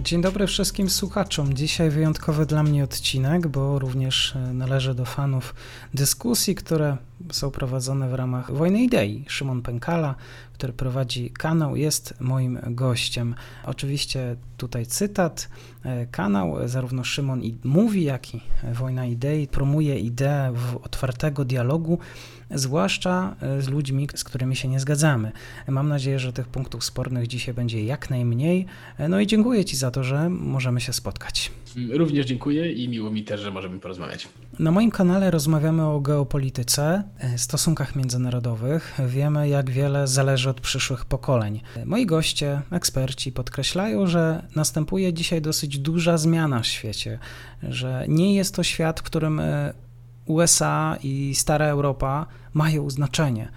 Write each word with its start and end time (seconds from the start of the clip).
Dzień 0.00 0.22
dobry 0.22 0.46
wszystkim 0.46 0.90
słuchaczom. 0.90 1.54
Dzisiaj 1.54 1.90
wyjątkowy 1.90 2.46
dla 2.46 2.62
mnie 2.62 2.84
odcinek, 2.84 3.46
bo 3.48 3.78
również 3.78 4.36
e, 4.36 4.38
należę 4.38 4.94
do 4.94 5.04
fanów 5.04 5.54
dyskusji, 5.94 6.54
które 6.54 6.96
są 7.30 7.50
prowadzone 7.50 8.08
w 8.08 8.14
ramach 8.14 8.52
Wojny 8.52 8.82
Idei. 8.82 9.24
Szymon 9.28 9.62
Pękala, 9.62 10.14
który 10.52 10.72
prowadzi 10.72 11.30
kanał, 11.30 11.76
jest 11.76 12.14
moim 12.20 12.58
gościem. 12.66 13.34
Oczywiście 13.64 14.36
tutaj 14.56 14.86
cytat. 14.86 15.48
E, 15.84 16.06
kanał 16.06 16.68
zarówno 16.68 17.04
Szymon 17.04 17.42
mówi, 17.64 18.04
jak 18.04 18.34
i 18.34 18.40
Wojna 18.72 19.06
Idei 19.06 19.48
promuje 19.48 19.98
ideę 19.98 20.54
otwartego 20.82 21.44
dialogu 21.44 21.98
zwłaszcza 22.50 23.36
e, 23.40 23.62
z 23.62 23.68
ludźmi, 23.68 24.08
z 24.14 24.24
którymi 24.24 24.56
się 24.56 24.68
nie 24.68 24.80
zgadzamy. 24.80 25.32
Mam 25.68 25.88
nadzieję, 25.88 26.18
że 26.18 26.32
tych 26.32 26.48
punktów 26.48 26.84
spornych 26.84 27.26
dzisiaj 27.26 27.54
będzie 27.54 27.84
jak 27.84 28.10
najmniej. 28.10 28.66
E, 28.98 29.08
no 29.08 29.20
i 29.20 29.26
dziękuję 29.26 29.64
Ci 29.64 29.76
za 29.76 29.90
to, 29.90 30.04
że 30.04 30.30
możemy 30.30 30.80
się 30.80 30.92
spotkać. 30.92 31.52
Również 31.92 32.26
dziękuję 32.26 32.72
i 32.72 32.88
miło 32.88 33.10
mi 33.10 33.24
też, 33.24 33.40
że 33.40 33.50
możemy 33.50 33.80
porozmawiać. 33.80 34.28
Na 34.58 34.70
moim 34.70 34.90
kanale 34.90 35.30
rozmawiamy 35.30 35.84
o 35.86 36.00
geopolityce, 36.00 36.82
e, 36.84 37.05
stosunkach 37.36 37.96
międzynarodowych. 37.96 38.98
Wiemy, 39.06 39.48
jak 39.48 39.70
wiele 39.70 40.06
zależy 40.06 40.50
od 40.50 40.60
przyszłych 40.60 41.04
pokoleń. 41.04 41.60
Moi 41.84 42.06
goście, 42.06 42.62
eksperci 42.70 43.32
podkreślają, 43.32 44.06
że 44.06 44.46
następuje 44.56 45.12
dzisiaj 45.12 45.42
dosyć 45.42 45.78
duża 45.78 46.18
zmiana 46.18 46.60
w 46.60 46.66
świecie, 46.66 47.18
że 47.62 48.04
nie 48.08 48.34
jest 48.34 48.54
to 48.54 48.62
świat, 48.62 49.00
w 49.00 49.02
którym 49.02 49.40
USA 50.26 50.96
i 51.02 51.34
stara 51.34 51.66
Europa 51.66 52.26
mają 52.54 52.90
znaczenie. 52.90 53.48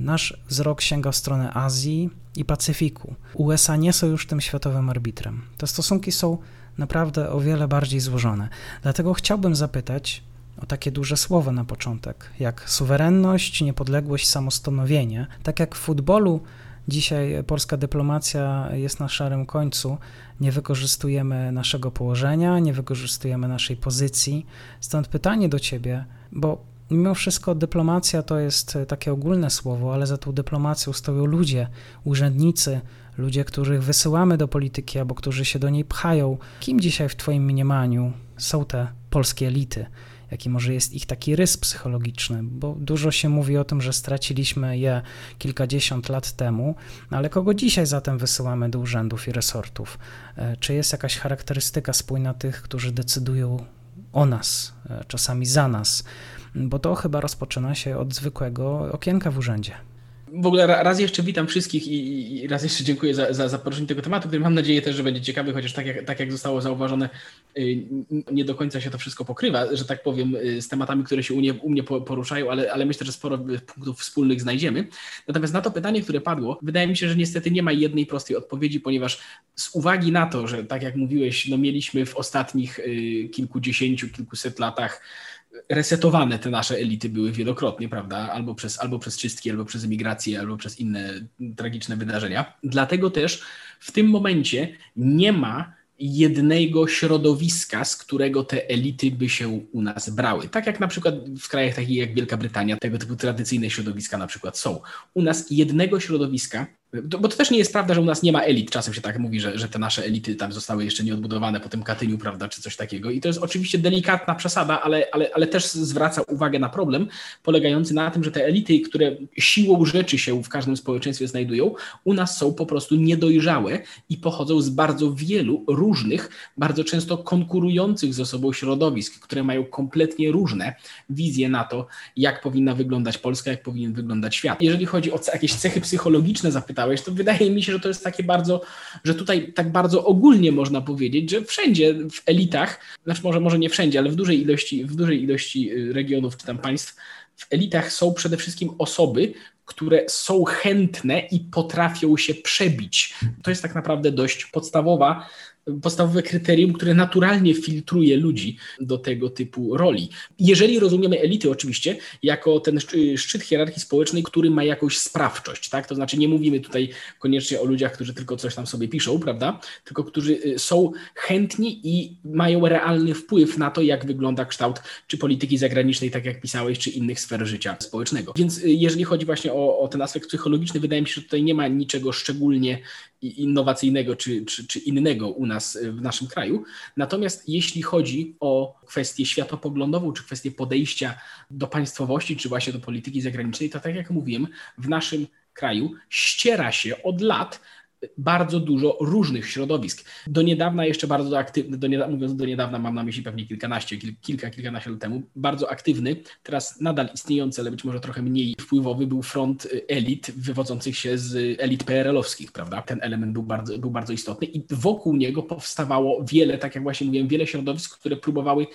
Nasz 0.00 0.40
wzrok 0.48 0.80
sięga 0.80 1.12
w 1.12 1.16
stronę 1.16 1.54
Azji 1.54 2.10
i 2.36 2.44
Pacyfiku. 2.44 3.14
USA 3.34 3.76
nie 3.76 3.92
są 3.92 4.06
już 4.06 4.26
tym 4.26 4.40
światowym 4.40 4.90
arbitrem. 4.90 5.42
Te 5.56 5.66
stosunki 5.66 6.12
są 6.12 6.38
naprawdę 6.78 7.30
o 7.30 7.40
wiele 7.40 7.68
bardziej 7.68 8.00
złożone. 8.00 8.48
Dlatego 8.82 9.14
chciałbym 9.14 9.54
zapytać 9.54 10.22
o 10.62 10.66
takie 10.66 10.92
duże 10.92 11.16
słowa 11.16 11.52
na 11.52 11.64
początek, 11.64 12.30
jak 12.40 12.70
suwerenność, 12.70 13.60
niepodległość, 13.60 14.28
samostanowienie. 14.28 15.26
Tak 15.42 15.60
jak 15.60 15.74
w 15.74 15.78
futbolu 15.78 16.40
Dzisiaj 16.88 17.44
polska 17.46 17.76
dyplomacja 17.76 18.68
jest 18.72 19.00
na 19.00 19.08
szarym 19.08 19.46
końcu. 19.46 19.98
Nie 20.40 20.52
wykorzystujemy 20.52 21.52
naszego 21.52 21.90
położenia, 21.90 22.58
nie 22.58 22.72
wykorzystujemy 22.72 23.48
naszej 23.48 23.76
pozycji. 23.76 24.46
Stąd 24.80 25.08
pytanie 25.08 25.48
do 25.48 25.60
ciebie, 25.60 26.04
bo 26.32 26.64
mimo 26.90 27.14
wszystko 27.14 27.54
dyplomacja 27.54 28.22
to 28.22 28.38
jest 28.38 28.78
takie 28.88 29.12
ogólne 29.12 29.50
słowo, 29.50 29.94
ale 29.94 30.06
za 30.06 30.18
tą 30.18 30.32
dyplomacją 30.32 30.92
stoją 30.92 31.26
ludzie, 31.26 31.68
urzędnicy, 32.04 32.80
ludzie, 33.18 33.44
których 33.44 33.82
wysyłamy 33.82 34.36
do 34.36 34.48
polityki 34.48 34.98
albo 34.98 35.14
którzy 35.14 35.44
się 35.44 35.58
do 35.58 35.70
niej 35.70 35.84
pchają. 35.84 36.38
Kim 36.60 36.80
dzisiaj 36.80 37.08
w 37.08 37.16
Twoim 37.16 37.44
mniemaniu 37.44 38.12
są 38.36 38.64
te 38.64 38.88
polskie 39.10 39.46
elity? 39.46 39.86
Jaki 40.30 40.50
może 40.50 40.74
jest 40.74 40.92
ich 40.92 41.06
taki 41.06 41.36
rys 41.36 41.56
psychologiczny, 41.56 42.40
bo 42.42 42.76
dużo 42.78 43.10
się 43.10 43.28
mówi 43.28 43.56
o 43.56 43.64
tym, 43.64 43.82
że 43.82 43.92
straciliśmy 43.92 44.78
je 44.78 45.02
kilkadziesiąt 45.38 46.08
lat 46.08 46.32
temu, 46.32 46.74
ale 47.10 47.28
kogo 47.28 47.54
dzisiaj 47.54 47.86
zatem 47.86 48.18
wysyłamy 48.18 48.70
do 48.70 48.78
urzędów 48.78 49.28
i 49.28 49.32
resortów? 49.32 49.98
E, 50.36 50.56
czy 50.56 50.74
jest 50.74 50.92
jakaś 50.92 51.18
charakterystyka 51.18 51.92
spójna 51.92 52.34
tych, 52.34 52.62
którzy 52.62 52.92
decydują 52.92 53.64
o 54.12 54.26
nas, 54.26 54.74
e, 54.90 55.04
czasami 55.08 55.46
za 55.46 55.68
nas? 55.68 56.04
Bo 56.54 56.78
to 56.78 56.94
chyba 56.94 57.20
rozpoczyna 57.20 57.74
się 57.74 57.98
od 57.98 58.14
zwykłego 58.14 58.92
okienka 58.92 59.30
w 59.30 59.38
urzędzie. 59.38 59.72
W 60.32 60.46
ogóle 60.46 60.66
raz 60.66 61.00
jeszcze 61.00 61.22
witam 61.22 61.46
wszystkich 61.46 61.88
i, 61.88 62.48
raz 62.48 62.62
jeszcze 62.62 62.84
dziękuję 62.84 63.14
za, 63.14 63.32
za, 63.32 63.48
za 63.48 63.58
poruszenie 63.58 63.86
tego 63.86 64.02
tematu, 64.02 64.28
który 64.28 64.42
mam 64.42 64.54
nadzieję 64.54 64.82
też, 64.82 64.96
że 64.96 65.02
będzie 65.02 65.20
ciekawy, 65.20 65.52
chociaż 65.52 65.72
tak 65.72 65.86
jak, 65.86 66.04
tak 66.04 66.20
jak 66.20 66.32
zostało 66.32 66.60
zauważone, 66.60 67.08
y, 67.58 67.84
nie 68.32 68.44
do 68.44 68.54
końca 68.54 68.80
się 68.80 68.90
to 68.90 68.98
wszystko 68.98 69.24
pokrywa, 69.24 69.76
że 69.76 69.84
tak 69.84 70.02
powiem, 70.02 70.36
y, 70.36 70.62
z 70.62 70.68
tematami, 70.68 71.04
które 71.04 71.22
się 71.22 71.34
u 71.34 71.36
mnie, 71.36 71.54
u 71.54 71.70
mnie 71.70 71.82
poruszają, 71.82 72.50
ale, 72.50 72.72
ale 72.72 72.86
myślę, 72.86 73.06
że 73.06 73.12
sporo 73.12 73.38
punktów 73.38 74.00
wspólnych 74.00 74.40
znajdziemy. 74.40 74.86
Natomiast 75.28 75.54
na 75.54 75.62
to 75.62 75.70
pytanie, 75.70 76.02
które 76.02 76.20
padło, 76.20 76.58
wydaje 76.62 76.86
mi 76.86 76.96
się, 76.96 77.08
że 77.08 77.16
niestety 77.16 77.50
nie 77.50 77.62
ma 77.62 77.72
jednej 77.72 78.06
prostej 78.06 78.36
odpowiedzi, 78.36 78.80
ponieważ 78.80 79.20
z 79.54 79.74
uwagi 79.74 80.12
na 80.12 80.26
to, 80.26 80.46
że 80.46 80.64
tak 80.64 80.82
jak 80.82 80.96
mówiłeś, 80.96 81.48
no 81.48 81.58
mieliśmy 81.58 82.06
w 82.06 82.16
ostatnich 82.16 82.78
y, 82.78 83.28
kilkudziesięciu, 83.32 84.08
kilkuset 84.08 84.58
latach 84.58 85.02
resetowane 85.68 86.38
te 86.38 86.50
nasze 86.50 86.76
elity 86.76 87.08
były 87.08 87.32
wielokrotnie, 87.32 87.88
prawda? 87.88 88.16
Albo 88.32 88.54
przez, 88.54 88.80
albo 88.80 88.98
przez 88.98 89.18
czystki, 89.18 89.50
albo 89.50 89.64
przez 89.64 89.84
emigrację, 89.84 90.40
albo 90.40 90.56
przez 90.56 90.80
inne 90.80 91.14
tragiczne 91.56 91.96
wydarzenia. 91.96 92.52
Dlatego 92.62 93.10
też 93.10 93.42
w 93.80 93.92
tym 93.92 94.06
momencie 94.06 94.76
nie 94.96 95.32
ma 95.32 95.76
jednego 95.98 96.88
środowiska, 96.88 97.84
z 97.84 97.96
którego 97.96 98.44
te 98.44 98.68
elity 98.68 99.10
by 99.10 99.28
się 99.28 99.48
u 99.48 99.82
nas 99.82 100.10
brały. 100.10 100.48
Tak 100.48 100.66
jak 100.66 100.80
na 100.80 100.88
przykład 100.88 101.14
w 101.40 101.48
krajach 101.48 101.74
takich 101.74 101.96
jak 101.96 102.14
Wielka 102.14 102.36
Brytania, 102.36 102.76
tego 102.76 102.98
typu 102.98 103.16
tradycyjne 103.16 103.70
środowiska 103.70 104.18
na 104.18 104.26
przykład 104.26 104.58
są. 104.58 104.80
U 105.14 105.22
nas 105.22 105.46
jednego 105.50 106.00
środowiska, 106.00 106.66
bo 107.02 107.28
to 107.28 107.36
też 107.36 107.50
nie 107.50 107.58
jest 107.58 107.72
prawda, 107.72 107.94
że 107.94 108.00
u 108.00 108.04
nas 108.04 108.22
nie 108.22 108.32
ma 108.32 108.42
elit. 108.42 108.70
Czasem 108.70 108.94
się 108.94 109.00
tak 109.00 109.18
mówi, 109.18 109.40
że, 109.40 109.58
że 109.58 109.68
te 109.68 109.78
nasze 109.78 110.04
elity 110.04 110.34
tam 110.34 110.52
zostały 110.52 110.84
jeszcze 110.84 111.04
nieodbudowane 111.04 111.60
po 111.60 111.68
tym 111.68 111.82
Katyniu, 111.82 112.18
prawda, 112.18 112.48
czy 112.48 112.62
coś 112.62 112.76
takiego. 112.76 113.10
I 113.10 113.20
to 113.20 113.28
jest 113.28 113.38
oczywiście 113.42 113.78
delikatna 113.78 114.34
przesada, 114.34 114.82
ale, 114.82 115.06
ale, 115.12 115.30
ale 115.34 115.46
też 115.46 115.66
zwraca 115.66 116.22
uwagę 116.22 116.58
na 116.58 116.68
problem 116.68 117.08
polegający 117.42 117.94
na 117.94 118.10
tym, 118.10 118.24
że 118.24 118.30
te 118.30 118.44
elity, 118.44 118.80
które 118.80 119.16
siłą 119.38 119.84
rzeczy 119.84 120.18
się 120.18 120.42
w 120.42 120.48
każdym 120.48 120.76
społeczeństwie 120.76 121.28
znajdują, 121.28 121.74
u 122.04 122.14
nas 122.14 122.38
są 122.38 122.54
po 122.54 122.66
prostu 122.66 122.96
niedojrzałe 122.96 123.78
i 124.08 124.16
pochodzą 124.16 124.60
z 124.60 124.68
bardzo 124.68 125.12
wielu 125.12 125.64
różnych, 125.68 126.30
bardzo 126.56 126.84
często 126.84 127.18
konkurujących 127.18 128.14
ze 128.14 128.26
sobą 128.26 128.52
środowisk, 128.52 129.20
które 129.20 129.44
mają 129.44 129.64
kompletnie 129.64 130.32
różne 130.32 130.74
wizje 131.10 131.48
na 131.48 131.64
to, 131.64 131.86
jak 132.16 132.42
powinna 132.42 132.74
wyglądać 132.74 133.18
Polska, 133.18 133.50
jak 133.50 133.62
powinien 133.62 133.92
wyglądać 133.92 134.36
świat. 134.36 134.62
Jeżeli 134.62 134.86
chodzi 134.86 135.12
o 135.12 135.20
jakieś 135.32 135.54
cechy 135.54 135.80
psychologiczne 135.80 136.52
zapytania, 136.52 136.76
pytałeś, 136.86 137.02
to 137.02 137.12
wydaje 137.12 137.50
mi 137.50 137.62
się, 137.62 137.72
że 137.72 137.80
to 137.80 137.88
jest 137.88 138.04
takie 138.04 138.22
bardzo, 138.22 138.60
że 139.04 139.14
tutaj 139.14 139.52
tak 139.52 139.72
bardzo 139.72 140.04
ogólnie 140.04 140.52
można 140.52 140.80
powiedzieć, 140.80 141.30
że 141.30 141.44
wszędzie 141.44 141.94
w 141.94 142.22
elitach, 142.26 142.80
znaczy 143.04 143.20
może, 143.24 143.40
może 143.40 143.58
nie 143.58 143.70
wszędzie, 143.70 143.98
ale 143.98 144.10
w 144.10 144.14
dużej 144.14 144.42
ilości, 144.42 144.84
w 144.84 144.96
dużej 144.96 145.22
ilości 145.22 145.70
y, 145.72 145.92
regionów 145.92 146.36
czy 146.36 146.46
tam 146.46 146.58
państw, 146.58 146.96
w 147.36 147.46
elitach 147.50 147.92
są 147.92 148.14
przede 148.14 148.36
wszystkim 148.36 148.70
osoby, 148.78 149.34
które 149.64 150.04
są 150.08 150.44
chętne 150.44 151.20
i 151.20 151.40
potrafią 151.40 152.16
się 152.16 152.34
przebić. 152.34 153.14
To 153.42 153.50
jest 153.50 153.62
tak 153.62 153.74
naprawdę 153.74 154.12
dość 154.12 154.46
podstawowa 154.46 155.28
podstawowe 155.82 156.22
kryterium, 156.22 156.72
które 156.72 156.94
naturalnie 156.94 157.54
filtruje 157.54 158.16
ludzi 158.16 158.56
do 158.80 158.98
tego 158.98 159.30
typu 159.30 159.76
roli. 159.76 160.08
Jeżeli 160.38 160.80
rozumiemy 160.80 161.20
elity 161.20 161.50
oczywiście 161.50 161.96
jako 162.22 162.60
ten 162.60 162.78
szczyt 163.16 163.42
hierarchii 163.42 163.80
społecznej, 163.82 164.22
który 164.22 164.50
ma 164.50 164.64
jakąś 164.64 164.98
sprawczość, 164.98 165.68
tak? 165.68 165.86
To 165.86 165.94
znaczy 165.94 166.18
nie 166.18 166.28
mówimy 166.28 166.60
tutaj 166.60 166.88
koniecznie 167.18 167.60
o 167.60 167.64
ludziach, 167.64 167.92
którzy 167.92 168.14
tylko 168.14 168.36
coś 168.36 168.54
tam 168.54 168.66
sobie 168.66 168.88
piszą, 168.88 169.20
prawda? 169.20 169.60
Tylko 169.84 170.04
którzy 170.04 170.32
y, 170.46 170.58
są 170.58 170.92
chętni 171.14 171.80
i 171.84 172.16
mają 172.24 172.68
realny 172.68 173.14
wpływ 173.14 173.58
na 173.58 173.70
to, 173.70 173.82
jak 173.82 174.06
wygląda 174.06 174.44
kształt 174.44 174.80
czy 175.06 175.18
polityki 175.18 175.58
zagranicznej, 175.58 176.10
tak 176.10 176.24
jak 176.24 176.40
pisałeś, 176.40 176.78
czy 176.78 176.90
innych 176.90 177.20
sfer 177.20 177.46
życia 177.46 177.76
społecznego. 177.80 178.32
Więc 178.36 178.58
y, 178.58 178.72
jeżeli 178.72 179.04
chodzi 179.04 179.26
właśnie 179.26 179.52
o, 179.52 179.78
o 179.78 179.88
ten 179.88 180.02
aspekt 180.02 180.28
psychologiczny, 180.28 180.80
wydaje 180.80 181.02
mi 181.02 181.08
się, 181.08 181.14
że 181.14 181.22
tutaj 181.22 181.42
nie 181.42 181.54
ma 181.54 181.68
niczego 181.68 182.12
szczególnie 182.12 182.78
innowacyjnego 183.22 184.16
czy, 184.16 184.44
czy, 184.44 184.66
czy 184.66 184.78
innego 184.78 185.28
u 185.28 185.46
nas 185.46 185.55
y, 185.76 185.92
w 185.92 186.02
naszym 186.02 186.28
kraju. 186.28 186.64
Natomiast 186.96 187.48
jeśli 187.48 187.82
chodzi 187.82 188.36
o 188.40 188.80
kwestię 188.86 189.26
światopoglądową, 189.26 190.12
czy 190.12 190.24
kwestię 190.24 190.50
podejścia 190.50 191.14
do 191.50 191.66
państwowości, 191.66 192.36
czy 192.36 192.48
właśnie 192.48 192.72
do 192.72 192.80
polityki 192.80 193.20
zagranicznej, 193.20 193.70
to 193.70 193.80
tak 193.80 193.94
jak 193.94 194.10
mówiłem, 194.10 194.46
w 194.78 194.88
naszym 194.88 195.26
kraju 195.52 195.90
ściera 196.08 196.72
się 196.72 197.02
od 197.02 197.20
lat 197.20 197.60
bardzo 198.18 198.60
dużo 198.60 198.96
różnych 199.00 199.50
środowisk. 199.50 200.04
Do 200.26 200.42
niedawna 200.42 200.86
jeszcze 200.86 201.06
bardzo 201.06 201.38
aktywny, 201.38 201.78
do 201.78 201.86
niedawna, 201.86 202.14
mówiąc 202.14 202.36
do 202.36 202.46
niedawna 202.46 202.78
mam 202.78 202.94
na 202.94 203.02
myśli 203.02 203.22
pewnie 203.22 203.46
kilkanaście, 203.46 203.96
kilka, 204.20 204.50
kilkanaście 204.50 204.90
lat 204.90 205.00
temu, 205.00 205.22
bardzo 205.36 205.70
aktywny, 205.70 206.16
teraz 206.42 206.80
nadal 206.80 207.08
istniejący, 207.14 207.60
ale 207.60 207.70
być 207.70 207.84
może 207.84 208.00
trochę 208.00 208.22
mniej 208.22 208.54
wpływowy 208.60 209.06
był 209.06 209.22
front 209.22 209.68
elit 209.88 210.30
wywodzących 210.30 210.98
się 210.98 211.18
z 211.18 211.60
elit 211.60 211.84
PRL-owskich, 211.84 212.52
prawda? 212.52 212.82
Ten 212.82 212.98
element 213.02 213.32
był 213.32 213.42
bardzo, 213.42 213.78
był 213.78 213.90
bardzo 213.90 214.12
istotny 214.12 214.46
i 214.46 214.62
wokół 214.70 215.16
niego 215.16 215.42
powstawało 215.42 216.24
wiele, 216.24 216.58
tak 216.58 216.74
jak 216.74 216.84
właśnie 216.84 217.06
mówiłem, 217.06 217.28
wiele 217.28 217.46
środowisk, 217.46 217.98
które 217.98 218.16
próbowały 218.16 218.66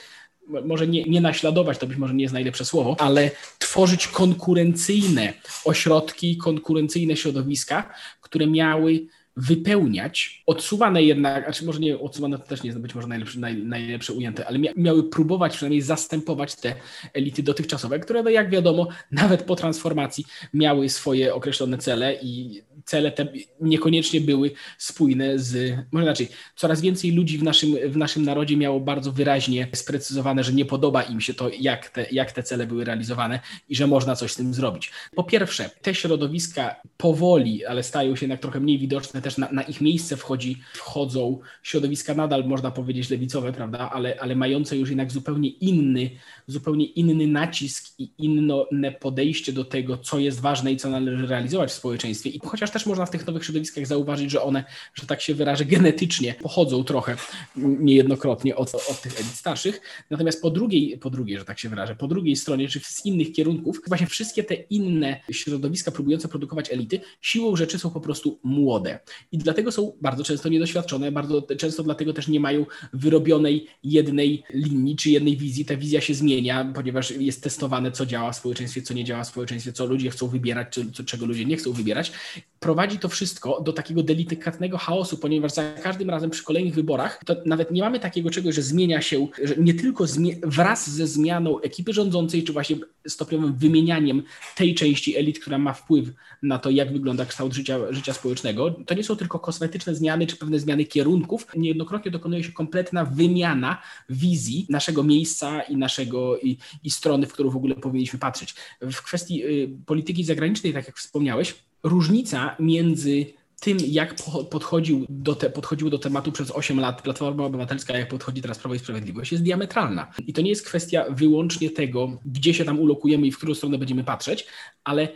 może 0.66 0.88
nie, 0.88 1.04
nie 1.04 1.22
naśladować, 1.22 1.78
to 1.78 1.88
być 1.88 1.98
może 1.98 2.14
nie 2.14 2.24
jest 2.24 2.34
najlepsze 2.34 2.66
słowo, 2.66 2.96
ale 3.00 3.32
tworzyć 3.60 4.08
konkurencyjne 4.08 5.34
ośrodki, 5.66 6.38
konkurencyjne 6.38 7.18
środowiska, 7.18 7.94
które 8.22 8.48
miały 8.48 9.08
wypełniać, 9.38 10.44
odsuwane 10.46 11.04
jednak, 11.04 11.44
znaczy 11.44 11.66
może 11.66 11.80
nie 11.80 12.00
odsuwane 12.00 12.38
to 12.40 12.46
też 12.46 12.64
nie 12.64 12.68
jest 12.68 12.80
być 12.80 12.96
może 12.96 13.08
najlepsze, 13.08 13.40
naj, 13.40 13.56
najlepsze 13.56 14.14
ujęte, 14.14 14.48
ale 14.48 14.60
miały 14.60 15.10
próbować 15.10 15.56
przynajmniej 15.56 15.82
zastępować 15.82 16.56
te 16.56 16.76
elity 17.14 17.44
dotychczasowe, 17.44 18.00
które 18.00 18.24
no 18.24 18.30
jak 18.30 18.50
wiadomo, 18.50 18.88
nawet 19.12 19.44
po 19.44 19.56
transformacji 19.56 20.26
miały 20.54 20.90
swoje 20.90 21.36
określone 21.36 21.78
cele 21.78 22.16
i 22.22 22.62
cele 22.86 23.12
te 23.12 23.28
niekoniecznie 23.62 24.22
były 24.22 24.52
spójne 24.78 25.40
z, 25.40 25.78
może 25.92 26.06
inaczej, 26.06 26.28
coraz 26.56 26.82
więcej 26.82 27.12
ludzi 27.12 27.38
w 27.38 27.44
naszym, 27.44 27.76
w 27.90 27.98
naszym 27.98 28.24
narodzie 28.24 28.58
miało 28.58 28.80
bardzo 28.80 29.12
wyraźnie 29.12 29.68
sprecyzowane, 29.74 30.44
że 30.44 30.54
nie 30.54 30.66
podoba 30.66 31.04
im 31.04 31.22
się 31.22 31.34
to, 31.34 31.50
jak 31.60 31.90
te, 31.90 32.06
jak 32.12 32.32
te 32.32 32.44
cele 32.44 32.68
były 32.68 32.86
realizowane 32.86 33.40
i 33.70 33.76
że 33.76 33.88
można 33.88 34.16
coś 34.16 34.32
z 34.32 34.36
tym 34.36 34.54
zrobić. 34.54 34.92
Po 35.16 35.24
pierwsze, 35.24 35.70
te 35.82 35.96
środowiska 35.96 36.76
powoli, 36.98 37.66
ale 37.66 37.84
stają 37.84 38.16
się 38.16 38.26
jednak 38.26 38.40
trochę 38.40 38.60
mniej 38.60 38.80
widoczne, 38.80 39.22
też 39.22 39.38
na, 39.38 39.52
na 39.52 39.62
ich 39.62 39.82
miejsce 39.82 40.18
wchodzi, 40.18 40.62
wchodzą 40.74 41.40
środowiska 41.64 42.14
nadal, 42.14 42.46
można 42.46 42.72
powiedzieć, 42.72 43.10
lewicowe, 43.10 43.54
prawda, 43.54 43.90
ale, 43.94 44.20
ale 44.20 44.36
mające 44.36 44.78
już 44.78 44.90
jednak 44.90 45.12
zupełnie 45.12 45.50
inny, 45.50 46.10
zupełnie 46.48 46.86
inny 46.86 47.28
nacisk 47.28 47.94
i 48.00 48.12
inne 48.18 48.92
podejście 48.92 49.54
do 49.54 49.66
tego, 49.66 49.98
co 49.98 50.20
jest 50.20 50.40
ważne 50.40 50.72
i 50.72 50.78
co 50.78 50.90
należy 50.90 51.28
realizować 51.28 51.70
w 51.70 51.74
społeczeństwie. 51.74 52.30
I 52.30 52.40
chociaż 52.40 52.71
też 52.72 52.86
można 52.86 53.06
w 53.06 53.10
tych 53.10 53.28
nowych 53.28 53.46
środowiskach 53.46 53.88
zauważyć, 53.88 54.32
że 54.32 54.42
one, 54.42 54.64
że 54.94 55.08
tak 55.08 55.22
się 55.22 55.34
wyrażę, 55.34 55.66
genetycznie 55.66 56.34
pochodzą 56.34 56.84
trochę 56.84 57.16
niejednokrotnie 57.56 58.56
od, 58.56 58.76
od 58.76 59.02
tych 59.02 59.20
elit 59.20 59.32
starszych. 59.32 59.82
Natomiast 60.10 60.42
po 60.42 60.50
drugiej, 60.50 60.98
po 60.98 61.10
drugiej, 61.10 61.40
że 61.40 61.46
tak 61.46 61.60
się 61.60 61.70
wyrażę, 61.70 61.96
po 61.96 62.08
drugiej 62.08 62.36
stronie, 62.36 62.68
czy 62.68 62.80
z 62.80 63.06
innych 63.06 63.32
kierunków, 63.32 63.82
właśnie 63.88 64.08
wszystkie 64.08 64.44
te 64.44 64.54
inne 64.56 65.20
środowiska 65.32 65.92
próbujące 65.92 66.28
produkować 66.28 66.74
elity, 66.74 67.00
siłą 67.22 67.56
rzeczy 67.56 67.80
są 67.80 67.90
po 67.90 68.02
prostu 68.02 68.40
młode. 68.44 69.00
I 69.32 69.38
dlatego 69.38 69.72
są 69.72 69.98
bardzo 70.02 70.24
często 70.24 70.50
niedoświadczone, 70.50 71.12
bardzo 71.12 71.42
często 71.42 71.84
dlatego 71.84 72.14
też 72.14 72.28
nie 72.28 72.40
mają 72.40 72.66
wyrobionej 72.94 73.68
jednej 73.84 74.44
linii 74.54 74.96
czy 74.96 75.10
jednej 75.10 75.38
wizji. 75.38 75.66
Ta 75.66 75.78
wizja 75.78 76.02
się 76.02 76.14
zmienia, 76.14 76.72
ponieważ 76.76 77.12
jest 77.12 77.44
testowane, 77.44 77.92
co 77.92 78.06
działa 78.06 78.32
w 78.32 78.36
społeczeństwie, 78.36 78.82
co 78.82 78.94
nie 78.94 79.04
działa 79.04 79.24
w 79.24 79.28
społeczeństwie, 79.28 79.74
co 79.74 79.86
ludzie 79.86 80.10
chcą 80.10 80.28
wybierać, 80.28 80.68
czy, 80.72 80.92
co, 80.92 81.04
czego 81.04 81.26
ludzie 81.26 81.46
nie 81.46 81.58
chcą 81.58 81.72
wybierać 81.72 82.12
prowadzi 82.62 83.00
to 83.00 83.10
wszystko 83.10 83.62
do 83.62 83.74
takiego 83.74 84.04
delikatnego 84.04 84.78
chaosu, 84.78 85.18
ponieważ 85.18 85.52
za 85.52 85.74
każdym 85.74 86.10
razem 86.10 86.30
przy 86.30 86.44
kolejnych 86.44 86.74
wyborach 86.74 87.22
to 87.26 87.36
nawet 87.46 87.72
nie 87.72 87.82
mamy 87.82 88.00
takiego 88.00 88.30
czegoś, 88.30 88.56
że 88.56 88.62
zmienia 88.62 89.02
się, 89.02 89.28
że 89.44 89.56
nie 89.58 89.74
tylko 89.74 90.06
wraz 90.44 90.90
ze 90.90 91.08
zmianą 91.08 91.62
ekipy 91.62 91.94
rządzącej, 91.94 92.44
czy 92.44 92.54
właśnie 92.54 92.78
stopniowym 93.08 93.54
wymienianiem 93.54 94.24
tej 94.56 94.76
części 94.76 95.18
elit, 95.18 95.40
która 95.40 95.58
ma 95.58 95.74
wpływ 95.74 96.10
na 96.44 96.60
to, 96.60 96.70
jak 96.70 96.94
wygląda 96.94 97.26
kształt 97.26 97.54
życia, 97.54 97.80
życia 97.90 98.14
społecznego, 98.14 98.72
to 98.72 98.94
nie 98.94 99.04
są 99.04 99.16
tylko 99.16 99.40
kosmetyczne 99.40 99.96
zmiany, 99.96 100.28
czy 100.28 100.36
pewne 100.36 100.60
zmiany 100.60 100.86
kierunków. 100.86 101.48
Niejednokrotnie 101.56 102.12
dokonuje 102.12 102.44
się 102.44 102.52
kompletna 102.52 103.06
wymiana 103.06 103.82
wizji 104.10 104.66
naszego 104.70 105.04
miejsca 105.04 105.62
i 105.62 105.78
naszego 105.78 106.38
i, 106.38 106.58
i 106.84 106.92
strony, 106.92 107.28
w 107.28 107.34
którą 107.34 107.50
w 107.50 107.56
ogóle 107.56 107.76
powinniśmy 107.76 108.20
patrzeć. 108.20 108.56
W 108.82 109.02
kwestii 109.02 109.46
y, 109.46 109.70
polityki 109.86 110.24
zagranicznej, 110.24 110.74
tak 110.74 110.88
jak 110.88 110.98
wspomniałeś, 110.98 111.56
różnica 111.84 112.56
między 112.60 113.26
tym, 113.62 113.78
jak 113.88 114.16
podchodził 114.50 115.06
do 115.10 115.36
te, 115.36 115.50
podchodził 115.50 115.90
do 115.90 116.00
tematu 116.00 116.32
przez 116.32 116.52
8 116.52 116.80
lat 116.80 117.02
Platforma 117.02 117.44
Obywatelska, 117.44 117.98
jak 117.98 118.08
podchodzi 118.08 118.42
teraz 118.42 118.60
Prawo 118.60 118.76
i 118.76 118.80
Sprawiedliwość, 118.80 119.32
jest 119.32 119.44
diametralna. 119.44 120.12
I 120.28 120.34
to 120.34 120.42
nie 120.42 120.50
jest 120.50 120.66
kwestia 120.66 121.06
wyłącznie 121.10 121.70
tego, 121.70 122.20
gdzie 122.26 122.54
się 122.54 122.66
tam 122.66 122.80
ulokujemy 122.80 123.28
i 123.28 123.32
w 123.32 123.38
którą 123.38 123.54
stronę 123.54 123.78
będziemy 123.78 124.04
patrzeć, 124.04 124.48
ale 124.84 125.08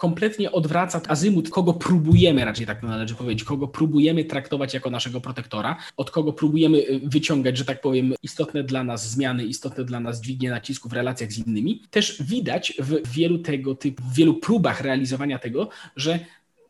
kompletnie 0.00 0.52
odwraca 0.52 1.00
azymut, 1.08 1.50
kogo 1.50 1.72
próbujemy, 1.72 2.44
raczej 2.44 2.66
tak 2.66 2.82
należy 2.82 3.14
powiedzieć, 3.14 3.44
kogo 3.44 3.68
próbujemy 3.68 4.24
traktować 4.24 4.74
jako 4.74 4.90
naszego 4.90 5.20
protektora, 5.20 5.76
od 5.96 6.10
kogo 6.10 6.32
próbujemy 6.32 6.78
y, 6.78 7.00
wyciągać, 7.04 7.58
że 7.58 7.64
tak 7.64 7.80
powiem, 7.80 8.14
istotne 8.22 8.64
dla 8.64 8.84
nas 8.84 9.10
zmiany, 9.10 9.44
istotne 9.44 9.84
dla 9.84 10.00
nas 10.00 10.20
dźwignie 10.20 10.50
nacisku 10.50 10.88
w 10.88 10.92
relacjach 10.92 11.32
z 11.32 11.38
innymi. 11.38 11.82
Też 11.90 12.22
widać 12.22 12.74
w 12.78 13.12
wielu 13.12 13.38
tego 13.38 13.74
typu, 13.74 14.02
w 14.02 14.14
wielu 14.14 14.34
próbach 14.34 14.80
realizowania 14.80 15.38
tego, 15.38 15.68
że 15.96 16.18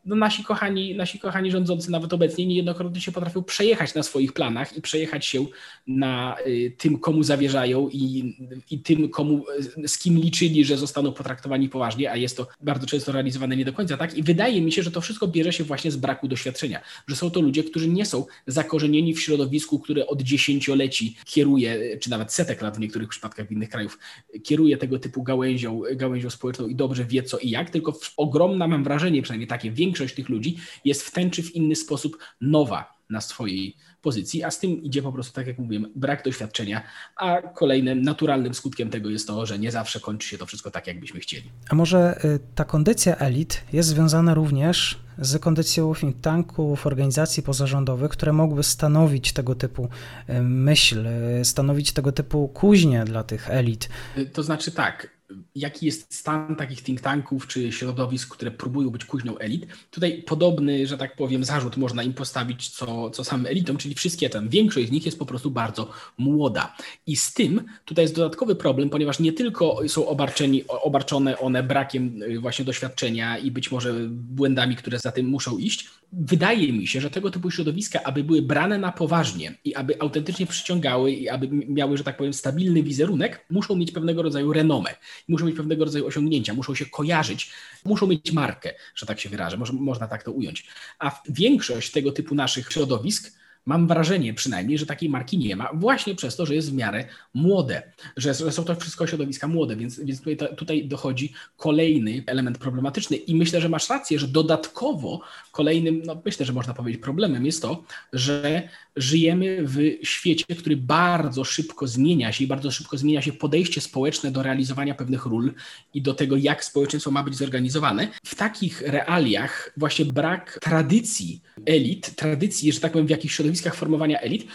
no 0.05 0.15
nasi, 0.15 0.43
kochani, 0.43 0.95
nasi 0.95 1.19
kochani 1.19 1.51
rządzący 1.51 1.91
nawet 1.91 2.13
obecnie 2.13 2.45
niejednokrotnie 2.45 3.01
się 3.01 3.11
potrafią 3.11 3.43
przejechać 3.43 3.95
na 3.95 4.03
swoich 4.03 4.33
planach 4.33 4.77
i 4.77 4.81
przejechać 4.81 5.25
się 5.25 5.45
na 5.87 6.37
y, 6.47 6.75
tym, 6.77 6.99
komu 6.99 7.23
zawierzają 7.23 7.89
i, 7.89 8.35
i 8.71 8.79
tym, 8.79 9.09
komu, 9.09 9.45
y, 9.77 9.87
z 9.87 9.97
kim 9.97 10.17
liczyli, 10.17 10.65
że 10.65 10.77
zostaną 10.77 11.13
potraktowani 11.13 11.69
poważnie, 11.69 12.11
a 12.11 12.15
jest 12.15 12.37
to 12.37 12.47
bardzo 12.61 12.87
często 12.87 13.11
realizowane 13.11 13.55
nie 13.55 13.65
do 13.65 13.73
końca 13.73 13.97
tak. 13.97 14.17
I 14.17 14.23
wydaje 14.23 14.61
mi 14.61 14.71
się, 14.71 14.83
że 14.83 14.91
to 14.91 15.01
wszystko 15.01 15.27
bierze 15.27 15.53
się 15.53 15.63
właśnie 15.63 15.91
z 15.91 15.97
braku 15.97 16.27
doświadczenia, 16.27 16.81
że 17.07 17.15
są 17.15 17.31
to 17.31 17.41
ludzie, 17.41 17.63
którzy 17.63 17.87
nie 17.87 18.05
są 18.05 18.25
zakorzenieni 18.47 19.13
w 19.13 19.21
środowisku, 19.21 19.79
które 19.79 20.07
od 20.07 20.21
dziesięcioleci 20.21 21.15
kieruje, 21.25 21.97
czy 21.99 22.09
nawet 22.09 22.33
setek 22.33 22.61
lat 22.61 22.77
w 22.77 22.79
niektórych 22.79 23.09
przypadkach 23.09 23.47
w 23.47 23.51
innych 23.51 23.69
krajów, 23.69 23.99
kieruje 24.43 24.77
tego 24.77 24.99
typu 24.99 25.23
gałęzią, 25.23 25.81
gałęzią 25.95 26.29
społeczną 26.29 26.67
i 26.67 26.75
dobrze 26.75 27.05
wie 27.05 27.23
co 27.23 27.37
i 27.37 27.49
jak, 27.49 27.69
tylko 27.69 27.99
ogromna, 28.17 28.67
mam 28.67 28.83
wrażenie, 28.83 29.21
przynajmniej 29.21 29.47
takie, 29.47 29.71
większe 29.71 29.90
większość 29.91 30.15
tych 30.15 30.29
ludzi 30.29 30.57
jest 30.85 31.01
w 31.01 31.11
ten 31.11 31.29
czy 31.29 31.43
w 31.43 31.55
inny 31.55 31.75
sposób 31.75 32.17
nowa 32.41 33.01
na 33.09 33.21
swojej 33.21 33.75
pozycji, 34.01 34.43
a 34.43 34.51
z 34.51 34.59
tym 34.59 34.83
idzie 34.83 35.01
po 35.01 35.11
prostu, 35.11 35.33
tak 35.33 35.47
jak 35.47 35.59
mówiłem, 35.59 35.91
brak 35.95 36.23
doświadczenia, 36.23 36.81
a 37.15 37.41
kolejnym 37.41 38.01
naturalnym 38.01 38.53
skutkiem 38.53 38.89
tego 38.89 39.09
jest 39.09 39.27
to, 39.27 39.45
że 39.45 39.59
nie 39.59 39.71
zawsze 39.71 39.99
kończy 39.99 40.27
się 40.27 40.37
to 40.37 40.45
wszystko 40.45 40.71
tak, 40.71 40.87
jakbyśmy 40.87 41.19
chcieli. 41.19 41.51
A 41.69 41.75
może 41.75 42.19
y, 42.25 42.39
ta 42.55 42.65
kondycja 42.65 43.15
elit 43.15 43.63
jest 43.73 43.89
związana 43.89 44.33
również 44.33 44.99
z 45.17 45.41
kondycją 45.41 45.95
think 45.95 46.21
tanków, 46.21 46.87
organizacji 46.87 47.43
pozarządowych, 47.43 48.11
które 48.11 48.33
mogłyby 48.33 48.63
stanowić 48.63 49.33
tego 49.33 49.55
typu 49.55 49.89
y, 50.29 50.41
myśl, 50.41 51.07
y, 51.41 51.45
stanowić 51.45 51.91
tego 51.91 52.11
typu 52.11 52.47
kuźnię 52.47 53.05
dla 53.05 53.23
tych 53.23 53.49
elit? 53.49 53.89
To 54.33 54.43
znaczy 54.43 54.71
tak, 54.71 55.21
jaki 55.55 55.85
jest 55.85 56.13
stan 56.13 56.55
takich 56.55 56.83
think 56.83 57.01
tanków 57.01 57.47
czy 57.47 57.71
środowisk, 57.71 58.35
które 58.35 58.51
próbują 58.51 58.89
być 58.89 59.05
kuźnią 59.05 59.37
elit. 59.37 59.67
Tutaj 59.91 60.23
podobny, 60.23 60.87
że 60.87 60.97
tak 60.97 61.15
powiem, 61.15 61.43
zarzut 61.43 61.77
można 61.77 62.03
im 62.03 62.13
postawić, 62.13 62.69
co, 62.69 63.09
co 63.09 63.23
samym 63.23 63.45
elitom, 63.45 63.77
czyli 63.77 63.95
wszystkie 63.95 64.29
tam, 64.29 64.49
większość 64.49 64.87
z 64.87 64.91
nich 64.91 65.05
jest 65.05 65.19
po 65.19 65.25
prostu 65.25 65.51
bardzo 65.51 65.89
młoda. 66.17 66.75
I 67.07 67.15
z 67.15 67.33
tym 67.33 67.63
tutaj 67.85 68.03
jest 68.03 68.15
dodatkowy 68.15 68.55
problem, 68.55 68.89
ponieważ 68.89 69.19
nie 69.19 69.33
tylko 69.33 69.79
są 69.87 70.07
obarczeni, 70.07 70.63
obarczone 70.67 71.37
one 71.37 71.63
brakiem 71.63 72.19
właśnie 72.39 72.65
doświadczenia 72.65 73.37
i 73.37 73.51
być 73.51 73.71
może 73.71 73.93
błędami, 74.09 74.75
które 74.75 74.99
za 75.11 75.15
tym 75.15 75.25
muszą 75.25 75.57
iść. 75.57 75.87
Wydaje 76.13 76.73
mi 76.73 76.87
się, 76.87 77.01
że 77.01 77.09
tego 77.09 77.31
typu 77.31 77.51
środowiska, 77.51 78.03
aby 78.03 78.23
były 78.23 78.41
brane 78.41 78.77
na 78.77 78.91
poważnie 78.91 79.55
i 79.63 79.75
aby 79.75 79.99
autentycznie 79.99 80.45
przyciągały 80.45 81.11
i 81.11 81.29
aby 81.29 81.47
miały, 81.47 81.97
że 81.97 82.03
tak 82.03 82.17
powiem, 82.17 82.33
stabilny 82.33 82.83
wizerunek, 82.83 83.45
muszą 83.49 83.75
mieć 83.75 83.91
pewnego 83.91 84.21
rodzaju 84.21 84.53
renomę 84.53 84.95
muszą 85.27 85.45
mieć 85.45 85.55
pewnego 85.55 85.85
rodzaju 85.85 86.07
osiągnięcia, 86.07 86.53
muszą 86.53 86.75
się 86.75 86.85
kojarzyć, 86.85 87.51
muszą 87.85 88.07
mieć 88.07 88.31
markę, 88.31 88.73
że 88.95 89.05
tak 89.05 89.19
się 89.19 89.29
wyrażę, 89.29 89.57
można 89.73 90.07
tak 90.07 90.23
to 90.23 90.31
ująć. 90.31 90.67
A 90.99 91.21
większość 91.29 91.91
tego 91.91 92.11
typu 92.11 92.35
naszych 92.35 92.71
środowisk 92.71 93.40
Mam 93.65 93.87
wrażenie 93.87 94.33
przynajmniej, 94.33 94.77
że 94.77 94.85
takiej 94.85 95.09
marki 95.09 95.37
nie 95.37 95.55
ma, 95.55 95.69
właśnie 95.73 96.15
przez 96.15 96.35
to, 96.35 96.45
że 96.45 96.55
jest 96.55 96.71
w 96.71 96.73
miarę 96.73 97.05
młode, 97.33 97.91
że, 98.17 98.33
są 98.33 98.63
to 98.63 98.75
wszystko 98.75 99.07
środowiska 99.07 99.47
młode, 99.47 99.75
więc, 99.75 99.99
więc 99.99 100.21
tutaj, 100.21 100.55
tutaj 100.55 100.87
dochodzi 100.87 101.33
kolejny 101.57 102.23
element 102.27 102.57
problematyczny. 102.57 103.17
I 103.17 103.35
myślę, 103.35 103.61
że 103.61 103.69
masz 103.69 103.89
rację, 103.89 104.19
że 104.19 104.27
dodatkowo 104.27 105.21
kolejnym, 105.51 106.01
no 106.05 106.21
myślę, 106.25 106.45
że 106.45 106.53
można 106.53 106.73
powiedzieć, 106.73 107.01
problemem 107.01 107.45
jest 107.45 107.61
to, 107.61 107.83
że 108.13 108.69
żyjemy 108.95 109.57
w 109.67 109.77
świecie, 110.03 110.55
który 110.59 110.77
bardzo 110.77 111.43
szybko 111.43 111.87
zmienia 111.87 112.31
się 112.31 112.43
i 112.43 112.47
bardzo 112.47 112.71
szybko 112.71 112.97
zmienia 112.97 113.21
się 113.21 113.33
podejście 113.33 113.81
społeczne 113.81 114.31
do 114.31 114.43
realizowania 114.43 114.95
pewnych 114.95 115.25
ról 115.25 115.53
i 115.93 116.01
do 116.01 116.13
tego, 116.13 116.37
jak 116.37 116.63
społeczeństwo 116.63 117.11
ma 117.11 117.23
być 117.23 117.35
zorganizowane. 117.35 118.07
W 118.25 118.35
takich 118.35 118.81
realiach 118.81 119.73
właśnie 119.77 120.05
brak 120.05 120.59
tradycji 120.61 121.41
elit, 121.65 122.15
tradycji, 122.15 122.71
że 122.71 122.79
tak 122.79 122.91
powiem, 122.91 123.07
w 123.07 123.09
jakichś 123.09 123.35
środowiskach 123.35 123.50
formowania 123.75 124.19
elit, 124.19 124.47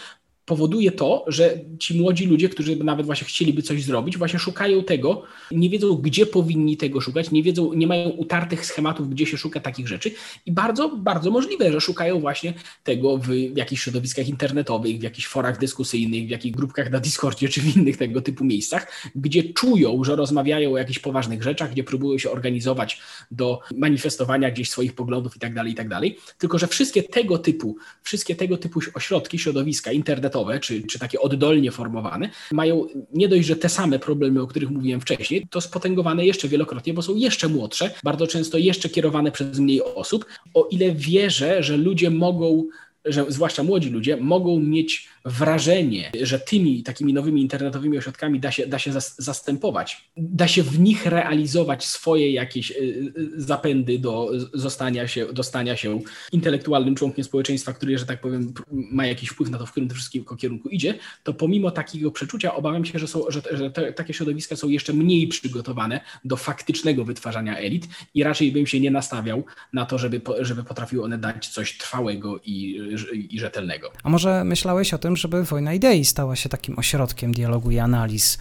powoduje 0.47 0.91
to, 0.91 1.25
że 1.27 1.59
ci 1.79 2.01
młodzi 2.01 2.25
ludzie, 2.25 2.49
którzy 2.49 2.75
nawet 2.75 3.05
właśnie 3.05 3.27
chcieliby 3.27 3.61
coś 3.61 3.83
zrobić, 3.83 4.17
właśnie 4.17 4.39
szukają 4.39 4.83
tego, 4.83 5.23
nie 5.51 5.69
wiedzą, 5.69 5.95
gdzie 5.95 6.25
powinni 6.25 6.77
tego 6.77 7.01
szukać, 7.01 7.31
nie 7.31 7.43
wiedzą, 7.43 7.73
nie 7.73 7.87
mają 7.87 8.09
utartych 8.09 8.65
schematów, 8.65 9.09
gdzie 9.09 9.25
się 9.25 9.37
szuka 9.37 9.59
takich 9.59 9.87
rzeczy 9.87 10.11
i 10.45 10.51
bardzo, 10.51 10.89
bardzo 10.89 11.31
możliwe, 11.31 11.71
że 11.71 11.81
szukają 11.81 12.19
właśnie 12.19 12.53
tego 12.83 13.17
w 13.17 13.29
jakichś 13.55 13.83
środowiskach 13.83 14.27
internetowych, 14.27 14.99
w 14.99 15.03
jakichś 15.03 15.27
forach 15.27 15.59
dyskusyjnych, 15.59 16.27
w 16.27 16.29
jakichś 16.29 16.55
grupkach 16.55 16.91
na 16.91 16.99
Discordzie 16.99 17.49
czy 17.49 17.61
w 17.61 17.77
innych 17.77 17.97
tego 17.97 18.21
typu 18.21 18.45
miejscach, 18.45 19.11
gdzie 19.15 19.43
czują, 19.43 20.03
że 20.03 20.15
rozmawiają 20.15 20.73
o 20.73 20.77
jakichś 20.77 20.99
poważnych 20.99 21.43
rzeczach, 21.43 21.71
gdzie 21.71 21.83
próbują 21.83 22.17
się 22.17 22.31
organizować 22.31 23.01
do 23.31 23.59
manifestowania 23.75 24.51
gdzieś 24.51 24.69
swoich 24.69 24.93
poglądów 24.93 25.35
i 25.35 25.39
tak 25.39 25.53
dalej, 25.53 25.71
i 25.73 25.75
tak 25.75 25.89
dalej. 25.89 26.17
Tylko, 26.37 26.59
że 26.59 26.67
wszystkie 26.67 27.03
tego 27.03 27.37
typu, 27.37 27.77
wszystkie 28.03 28.35
tego 28.35 28.57
typu 28.57 28.79
ośrodki, 28.93 29.39
środowiska 29.39 29.91
internetowe, 29.91 30.36
czy, 30.61 30.83
czy 30.83 30.99
takie 30.99 31.19
oddolnie 31.19 31.71
formowane, 31.71 32.29
mają 32.51 32.85
nie 33.13 33.27
dość, 33.27 33.47
że 33.47 33.55
te 33.55 33.69
same 33.69 33.99
problemy, 33.99 34.41
o 34.41 34.47
których 34.47 34.69
mówiłem 34.69 35.01
wcześniej, 35.01 35.47
to 35.49 35.61
spotęgowane 35.61 36.25
jeszcze 36.25 36.47
wielokrotnie, 36.47 36.93
bo 36.93 37.01
są 37.01 37.15
jeszcze 37.15 37.47
młodsze, 37.47 37.91
bardzo 38.03 38.27
często 38.27 38.57
jeszcze 38.57 38.89
kierowane 38.89 39.31
przez 39.31 39.59
mniej 39.59 39.81
osób. 39.81 40.25
O 40.53 40.67
ile 40.71 40.91
wierzę, 40.91 41.63
że 41.63 41.77
ludzie 41.77 42.09
mogą 42.09 42.63
że 43.07 43.25
zwłaszcza 43.27 43.63
młodzi 43.63 43.89
ludzie 43.89 44.17
mogą 44.17 44.59
mieć 44.59 45.09
wrażenie, 45.27 46.11
że 46.21 46.39
tymi 46.39 46.83
takimi 46.83 47.13
nowymi 47.13 47.41
internetowymi 47.41 47.97
ośrodkami 47.97 48.39
da 48.39 48.51
się, 48.51 48.67
da 48.67 48.79
się 48.79 48.91
zastępować, 49.17 50.09
da 50.17 50.47
się 50.47 50.63
w 50.63 50.79
nich 50.79 51.05
realizować 51.05 51.85
swoje 51.85 52.31
jakieś 52.31 52.71
y, 52.71 52.73
y, 53.17 53.41
zapędy 53.41 53.99
do 53.99 54.31
zostania 54.53 55.07
się, 55.07 55.33
dostania 55.33 55.75
się 55.75 55.99
intelektualnym 56.31 56.95
członkiem 56.95 57.23
społeczeństwa, 57.23 57.73
który, 57.73 57.97
że 57.97 58.05
tak 58.05 58.21
powiem, 58.21 58.53
ma 58.71 59.05
jakiś 59.05 59.29
wpływ 59.29 59.49
na 59.49 59.57
to, 59.57 59.65
w 59.65 59.71
którym 59.71 59.89
to 59.89 59.95
wszystkiego 59.95 60.35
kierunku 60.35 60.69
idzie, 60.69 60.93
to 61.23 61.33
pomimo 61.33 61.71
takiego 61.71 62.11
przeczucia 62.11 62.55
obawiam 62.55 62.85
się, 62.85 62.99
że, 62.99 63.07
są, 63.07 63.21
że, 63.29 63.41
że 63.51 63.71
te, 63.71 63.93
takie 63.93 64.13
środowiska 64.13 64.55
są 64.55 64.69
jeszcze 64.69 64.93
mniej 64.93 65.27
przygotowane 65.27 66.01
do 66.25 66.35
faktycznego 66.37 67.05
wytwarzania 67.05 67.57
elit 67.57 67.87
i 68.13 68.23
raczej 68.23 68.51
bym 68.51 68.67
się 68.67 68.79
nie 68.79 68.91
nastawiał 68.91 69.43
na 69.73 69.85
to, 69.85 69.97
żeby, 69.97 70.21
żeby 70.39 70.63
potrafiły 70.63 71.03
one 71.03 71.17
dać 71.17 71.47
coś 71.47 71.77
trwałego 71.77 72.39
i, 72.45 72.81
i 73.29 73.39
rzetelnego. 73.39 73.91
A 74.03 74.09
może 74.09 74.43
myślałeś 74.43 74.93
o 74.93 74.97
tym, 74.97 75.16
żeby 75.17 75.43
Wojna 75.43 75.73
Idei 75.73 76.05
stała 76.05 76.35
się 76.35 76.49
takim 76.49 76.79
ośrodkiem 76.79 77.31
dialogu 77.31 77.71
i 77.71 77.79
analiz 77.79 78.37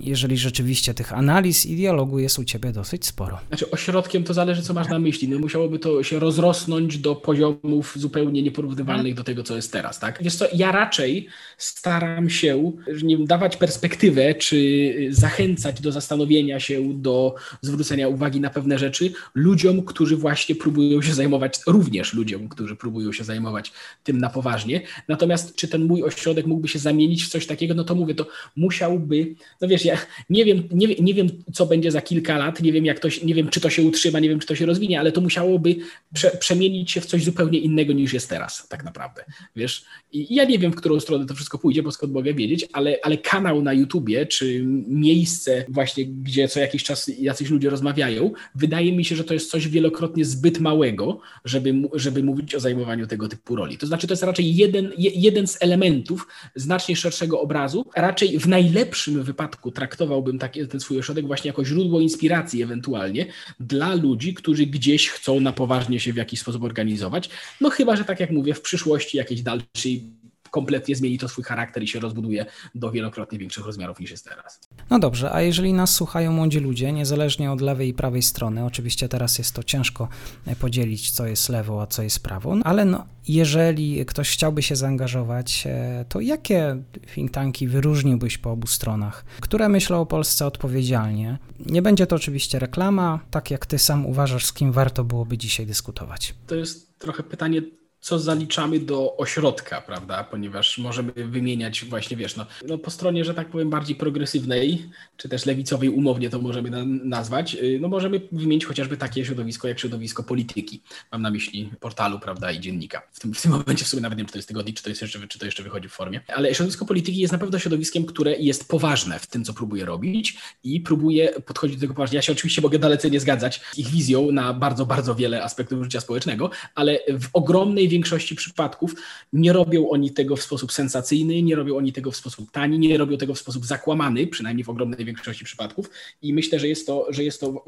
jeżeli 0.00 0.38
rzeczywiście 0.38 0.94
tych 0.94 1.12
analiz 1.12 1.66
i 1.66 1.76
dialogu 1.76 2.18
jest 2.18 2.38
u 2.38 2.44
ciebie 2.44 2.72
dosyć 2.72 3.06
sporo. 3.06 3.38
Znaczy 3.48 3.70
ośrodkiem 3.70 4.24
to 4.24 4.34
zależy, 4.34 4.62
co 4.62 4.74
masz 4.74 4.88
na 4.88 4.98
myśli. 4.98 5.28
No, 5.28 5.38
musiałoby 5.38 5.78
to 5.78 6.02
się 6.02 6.18
rozrosnąć 6.18 6.98
do 6.98 7.16
poziomów 7.16 7.92
zupełnie 7.96 8.42
nieporównywalnych 8.42 9.14
do 9.14 9.24
tego, 9.24 9.42
co 9.42 9.56
jest 9.56 9.72
teraz, 9.72 9.98
tak? 9.98 10.22
Wiesz 10.22 10.34
co, 10.34 10.46
ja 10.54 10.72
raczej 10.72 11.26
staram 11.58 12.30
się 12.30 12.72
nie 13.02 13.18
dawać 13.18 13.56
perspektywę, 13.56 14.34
czy 14.34 14.94
zachęcać 15.10 15.80
do 15.80 15.92
zastanowienia 15.92 16.60
się, 16.60 16.94
do 16.94 17.34
zwrócenia 17.62 18.08
uwagi 18.08 18.40
na 18.40 18.50
pewne 18.50 18.78
rzeczy 18.78 19.12
ludziom, 19.34 19.82
którzy 19.82 20.16
właśnie 20.16 20.54
próbują 20.54 21.02
się 21.02 21.14
zajmować, 21.14 21.60
również 21.66 22.14
ludziom, 22.14 22.48
którzy 22.48 22.76
próbują 22.76 23.12
się 23.12 23.24
zajmować 23.24 23.72
tym 24.04 24.18
na 24.18 24.30
poważnie. 24.30 24.80
Natomiast 25.08 25.56
czy 25.56 25.68
ten 25.68 25.84
mój 25.84 26.02
ośrodek 26.02 26.46
mógłby 26.46 26.68
się 26.68 26.78
zamienić 26.78 27.24
w 27.24 27.28
coś 27.28 27.46
takiego, 27.46 27.74
no 27.74 27.84
to 27.84 27.94
mówię, 27.94 28.14
to 28.14 28.26
musiałby, 28.56 29.34
no 29.60 29.68
wiesz, 29.68 29.79
ja 29.84 29.98
nie 30.30 30.44
wiem, 30.44 30.68
nie, 30.72 30.94
nie 30.94 31.14
wiem, 31.14 31.28
co 31.52 31.66
będzie 31.66 31.90
za 31.90 32.02
kilka 32.02 32.38
lat, 32.38 32.62
nie 32.62 32.72
wiem, 32.72 32.84
jak 32.84 32.98
to, 32.98 33.08
nie 33.24 33.34
wiem, 33.34 33.48
czy 33.48 33.60
to 33.60 33.70
się 33.70 33.82
utrzyma, 33.82 34.20
nie 34.20 34.28
wiem, 34.28 34.38
czy 34.38 34.46
to 34.46 34.54
się 34.54 34.66
rozwinie, 34.66 35.00
ale 35.00 35.12
to 35.12 35.20
musiałoby 35.20 35.76
prze, 36.14 36.30
przemienić 36.30 36.90
się 36.90 37.00
w 37.00 37.06
coś 37.06 37.24
zupełnie 37.24 37.58
innego 37.58 37.92
niż 37.92 38.12
jest 38.12 38.28
teraz, 38.28 38.68
tak 38.68 38.84
naprawdę. 38.84 39.24
Wiesz, 39.56 39.84
i 40.12 40.34
ja 40.34 40.44
nie 40.44 40.58
wiem, 40.58 40.72
w 40.72 40.76
którą 40.76 41.00
stronę 41.00 41.26
to 41.26 41.34
wszystko 41.34 41.58
pójdzie, 41.58 41.82
bo 41.82 41.92
skąd 41.92 42.12
mogę 42.12 42.34
wiedzieć, 42.34 42.68
ale, 42.72 42.96
ale 43.02 43.18
kanał 43.18 43.62
na 43.62 43.72
YouTubie, 43.72 44.26
czy 44.26 44.64
miejsce 44.88 45.64
właśnie, 45.68 46.06
gdzie 46.06 46.48
co 46.48 46.60
jakiś 46.60 46.84
czas 46.84 47.10
jacyś 47.18 47.50
ludzie 47.50 47.70
rozmawiają, 47.70 48.32
wydaje 48.54 48.92
mi 48.92 49.04
się, 49.04 49.16
że 49.16 49.24
to 49.24 49.34
jest 49.34 49.50
coś 49.50 49.68
wielokrotnie 49.68 50.24
zbyt 50.24 50.60
małego, 50.60 51.20
żeby, 51.44 51.74
żeby 51.94 52.22
mówić 52.22 52.54
o 52.54 52.60
zajmowaniu 52.60 53.06
tego 53.06 53.28
typu 53.28 53.56
roli. 53.56 53.78
To 53.78 53.86
znaczy, 53.86 54.06
to 54.06 54.12
jest 54.12 54.22
raczej 54.22 54.56
jeden, 54.56 54.92
jeden 54.96 55.46
z 55.46 55.62
elementów 55.62 56.26
znacznie 56.54 56.96
szerszego 56.96 57.40
obrazu, 57.40 57.86
raczej 57.96 58.38
w 58.38 58.48
najlepszym 58.48 59.22
wypadku 59.22 59.69
traktowałbym 59.70 60.38
taki, 60.38 60.68
ten 60.68 60.80
swój 60.80 60.98
ośrodek 60.98 61.26
właśnie 61.26 61.48
jako 61.48 61.64
źródło 61.64 62.00
inspiracji 62.00 62.62
ewentualnie 62.62 63.26
dla 63.60 63.94
ludzi, 63.94 64.34
którzy 64.34 64.66
gdzieś 64.66 65.10
chcą 65.10 65.40
na 65.40 65.52
poważnie 65.52 66.00
się 66.00 66.12
w 66.12 66.16
jakiś 66.16 66.40
sposób 66.40 66.64
organizować. 66.64 67.30
No 67.60 67.70
chyba, 67.70 67.96
że 67.96 68.04
tak 68.04 68.20
jak 68.20 68.30
mówię, 68.30 68.54
w 68.54 68.62
przyszłości 68.62 69.16
jakiejś 69.16 69.42
dalszej 69.42 70.19
kompletnie 70.50 70.96
zmieni 70.96 71.18
to 71.18 71.28
swój 71.28 71.44
charakter 71.44 71.82
i 71.82 71.88
się 71.88 72.00
rozbuduje 72.00 72.46
do 72.74 72.90
wielokrotnie 72.90 73.38
większych 73.38 73.66
rozmiarów 73.66 74.00
niż 74.00 74.10
jest 74.10 74.24
teraz. 74.24 74.60
No 74.90 74.98
dobrze, 74.98 75.32
a 75.32 75.42
jeżeli 75.42 75.72
nas 75.72 75.94
słuchają 75.94 76.32
młodzi 76.32 76.60
ludzie, 76.60 76.92
niezależnie 76.92 77.52
od 77.52 77.60
lewej 77.60 77.88
i 77.88 77.94
prawej 77.94 78.22
strony, 78.22 78.64
oczywiście 78.64 79.08
teraz 79.08 79.38
jest 79.38 79.54
to 79.54 79.62
ciężko 79.62 80.08
e, 80.46 80.56
podzielić, 80.56 81.10
co 81.10 81.26
jest 81.26 81.48
lewo, 81.48 81.82
a 81.82 81.86
co 81.86 82.02
jest 82.02 82.22
prawo, 82.22 82.56
no, 82.56 82.62
ale 82.64 82.84
no, 82.84 83.06
jeżeli 83.28 84.06
ktoś 84.06 84.30
chciałby 84.30 84.62
się 84.62 84.76
zaangażować, 84.76 85.64
e, 85.66 86.04
to 86.08 86.20
jakie 86.20 86.82
think 87.14 87.30
tanki 87.30 87.68
wyróżniłbyś 87.68 88.38
po 88.38 88.50
obu 88.50 88.66
stronach, 88.66 89.24
które 89.40 89.68
myślą 89.68 90.00
o 90.00 90.06
Polsce 90.06 90.46
odpowiedzialnie? 90.46 91.38
Nie 91.66 91.82
będzie 91.82 92.06
to 92.06 92.16
oczywiście 92.16 92.58
reklama, 92.58 93.20
tak 93.30 93.50
jak 93.50 93.66
ty 93.66 93.78
sam 93.78 94.06
uważasz, 94.06 94.46
z 94.46 94.52
kim 94.52 94.72
warto 94.72 95.04
byłoby 95.04 95.38
dzisiaj 95.38 95.66
dyskutować. 95.66 96.34
To 96.46 96.54
jest 96.54 96.98
trochę 96.98 97.22
pytanie 97.22 97.62
co 98.00 98.18
zaliczamy 98.18 98.78
do 98.78 99.16
ośrodka, 99.16 99.80
prawda? 99.80 100.24
Ponieważ 100.24 100.78
możemy 100.78 101.12
wymieniać 101.12 101.84
właśnie, 101.84 102.16
wiesz, 102.16 102.36
no, 102.36 102.46
no 102.68 102.78
po 102.78 102.90
stronie, 102.90 103.24
że 103.24 103.34
tak 103.34 103.48
powiem, 103.48 103.70
bardziej 103.70 103.96
progresywnej, 103.96 104.90
czy 105.16 105.28
też 105.28 105.46
lewicowej 105.46 105.88
umownie 105.88 106.30
to 106.30 106.38
możemy 106.38 106.70
na, 106.70 106.84
nazwać, 106.84 107.54
y, 107.54 107.78
no 107.80 107.88
możemy 107.88 108.20
wymienić 108.32 108.64
chociażby 108.64 108.96
takie 108.96 109.24
środowisko 109.24 109.68
jak 109.68 109.80
środowisko 109.80 110.22
polityki. 110.22 110.82
Mam 111.12 111.22
na 111.22 111.30
myśli 111.30 111.70
portalu, 111.80 112.18
prawda, 112.18 112.52
i 112.52 112.60
dziennika. 112.60 113.02
W 113.12 113.20
tym, 113.20 113.34
w 113.34 113.42
tym 113.42 113.50
momencie 113.50 113.84
w 113.84 113.88
sumie 113.88 114.02
nawet 114.02 114.18
nie 114.18 114.22
wiem, 114.22 114.26
czy 114.26 114.32
to 114.32 114.38
jest 114.38 114.48
tygodnik, 114.48 114.76
czy 114.76 114.82
to, 114.82 114.88
jest 114.88 115.02
jeszcze, 115.02 115.28
czy 115.28 115.38
to 115.38 115.44
jeszcze 115.44 115.62
wychodzi 115.62 115.88
w 115.88 115.92
formie. 115.92 116.20
Ale 116.28 116.54
środowisko 116.54 116.84
polityki 116.84 117.18
jest 117.18 117.32
na 117.32 117.38
pewno 117.38 117.58
środowiskiem, 117.58 118.04
które 118.04 118.36
jest 118.36 118.68
poważne 118.68 119.18
w 119.18 119.26
tym, 119.26 119.44
co 119.44 119.54
próbuje 119.54 119.84
robić 119.84 120.38
i 120.64 120.80
próbuje 120.80 121.28
podchodzić 121.28 121.76
do 121.76 121.80
tego 121.80 121.94
poważnie. 121.94 122.16
Ja 122.16 122.22
się 122.22 122.32
oczywiście 122.32 122.62
mogę 122.62 122.78
dalece 122.78 123.10
nie 123.10 123.20
zgadzać 123.20 123.60
z 123.72 123.78
ich 123.78 123.88
wizją 123.88 124.32
na 124.32 124.54
bardzo, 124.54 124.86
bardzo 124.86 125.14
wiele 125.14 125.44
aspektów 125.44 125.84
życia 125.84 126.00
społecznego, 126.00 126.50
ale 126.74 126.98
w 127.08 127.28
ogromnej 127.32 127.89
większości 127.90 128.36
przypadków 128.36 128.94
nie 129.32 129.52
robią 129.52 129.90
oni 129.90 130.10
tego 130.10 130.36
w 130.36 130.42
sposób 130.42 130.72
sensacyjny, 130.72 131.42
nie 131.42 131.56
robią 131.56 131.76
oni 131.76 131.92
tego 131.92 132.10
w 132.10 132.16
sposób 132.16 132.50
tani, 132.50 132.78
nie 132.78 132.98
robią 132.98 133.16
tego 133.16 133.34
w 133.34 133.38
sposób 133.38 133.66
zakłamany, 133.66 134.26
przynajmniej 134.26 134.64
w 134.64 134.68
ogromnej 134.68 135.04
większości 135.04 135.44
przypadków. 135.44 135.90
I 136.22 136.34
myślę, 136.34 136.58
że 136.58 136.68
jest 136.68 136.86
to, 136.86 137.06
że 137.10 137.24
jest 137.24 137.40
to 137.40 137.64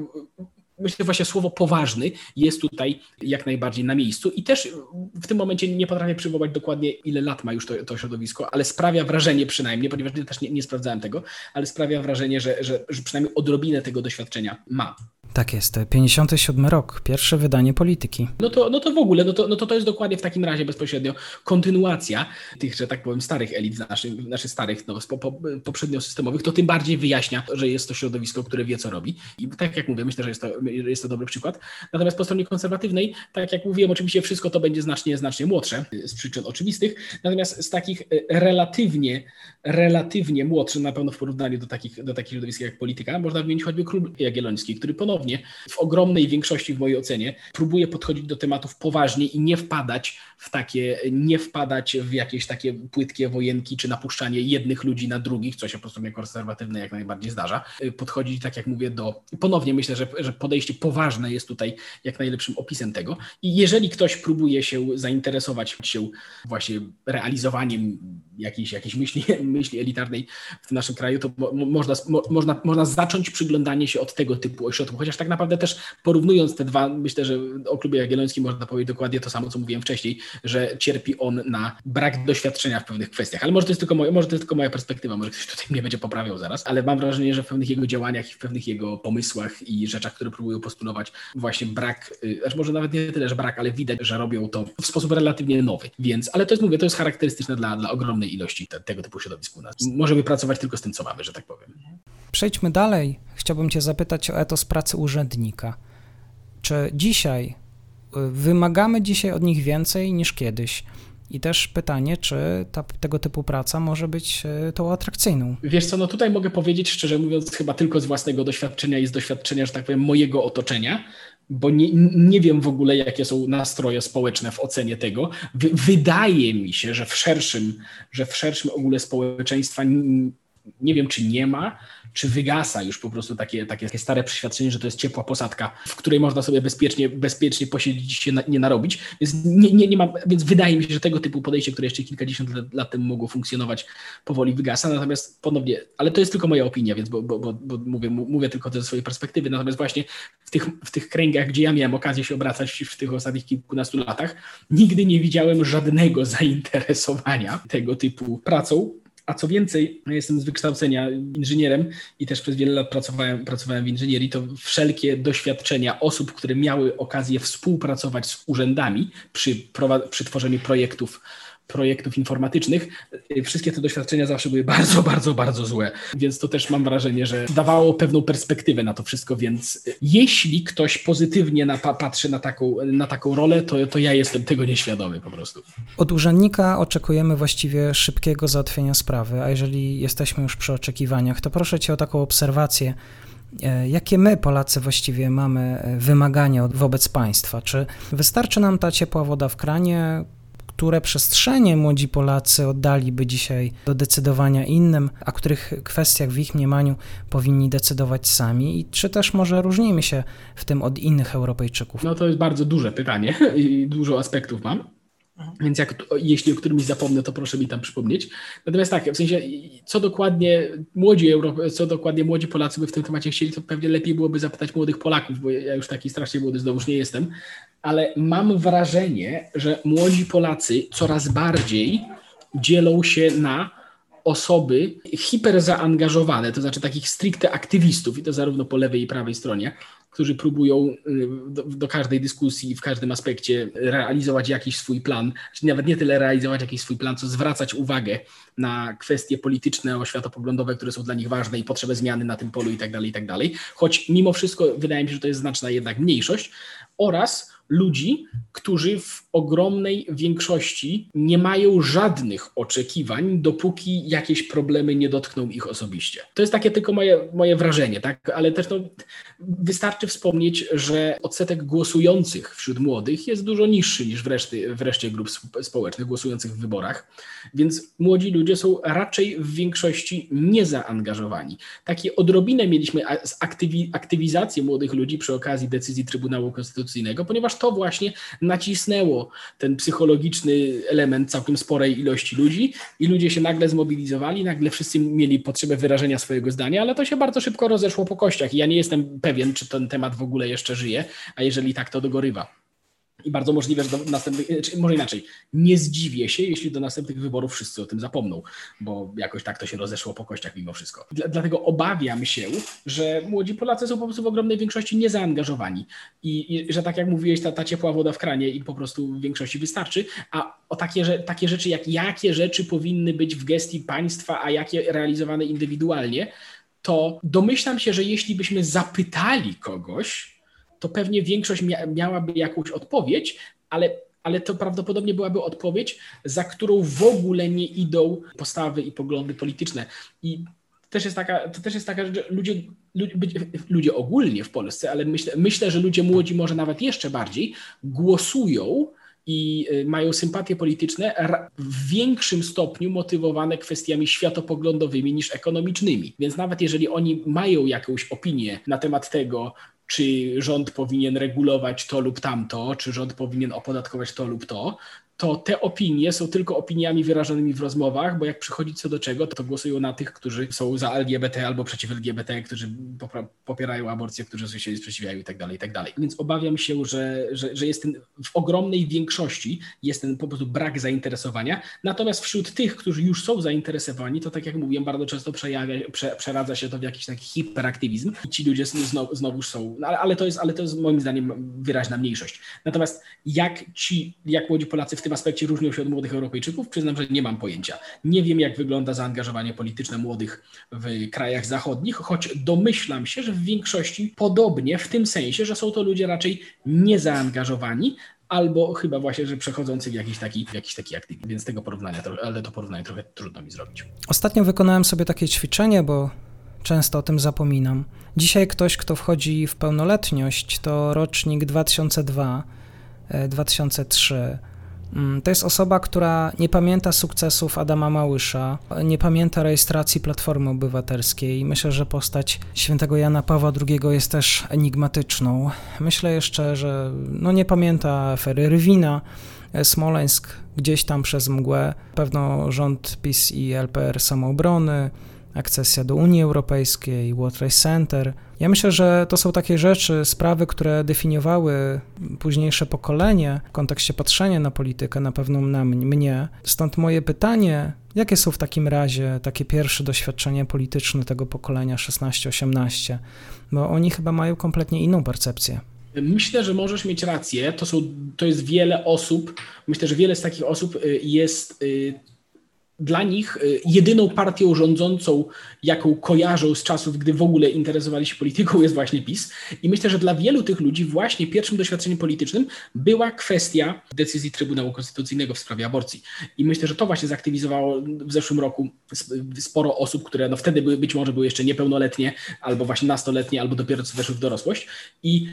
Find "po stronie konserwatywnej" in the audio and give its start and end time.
32.17-33.15, 55.79-56.83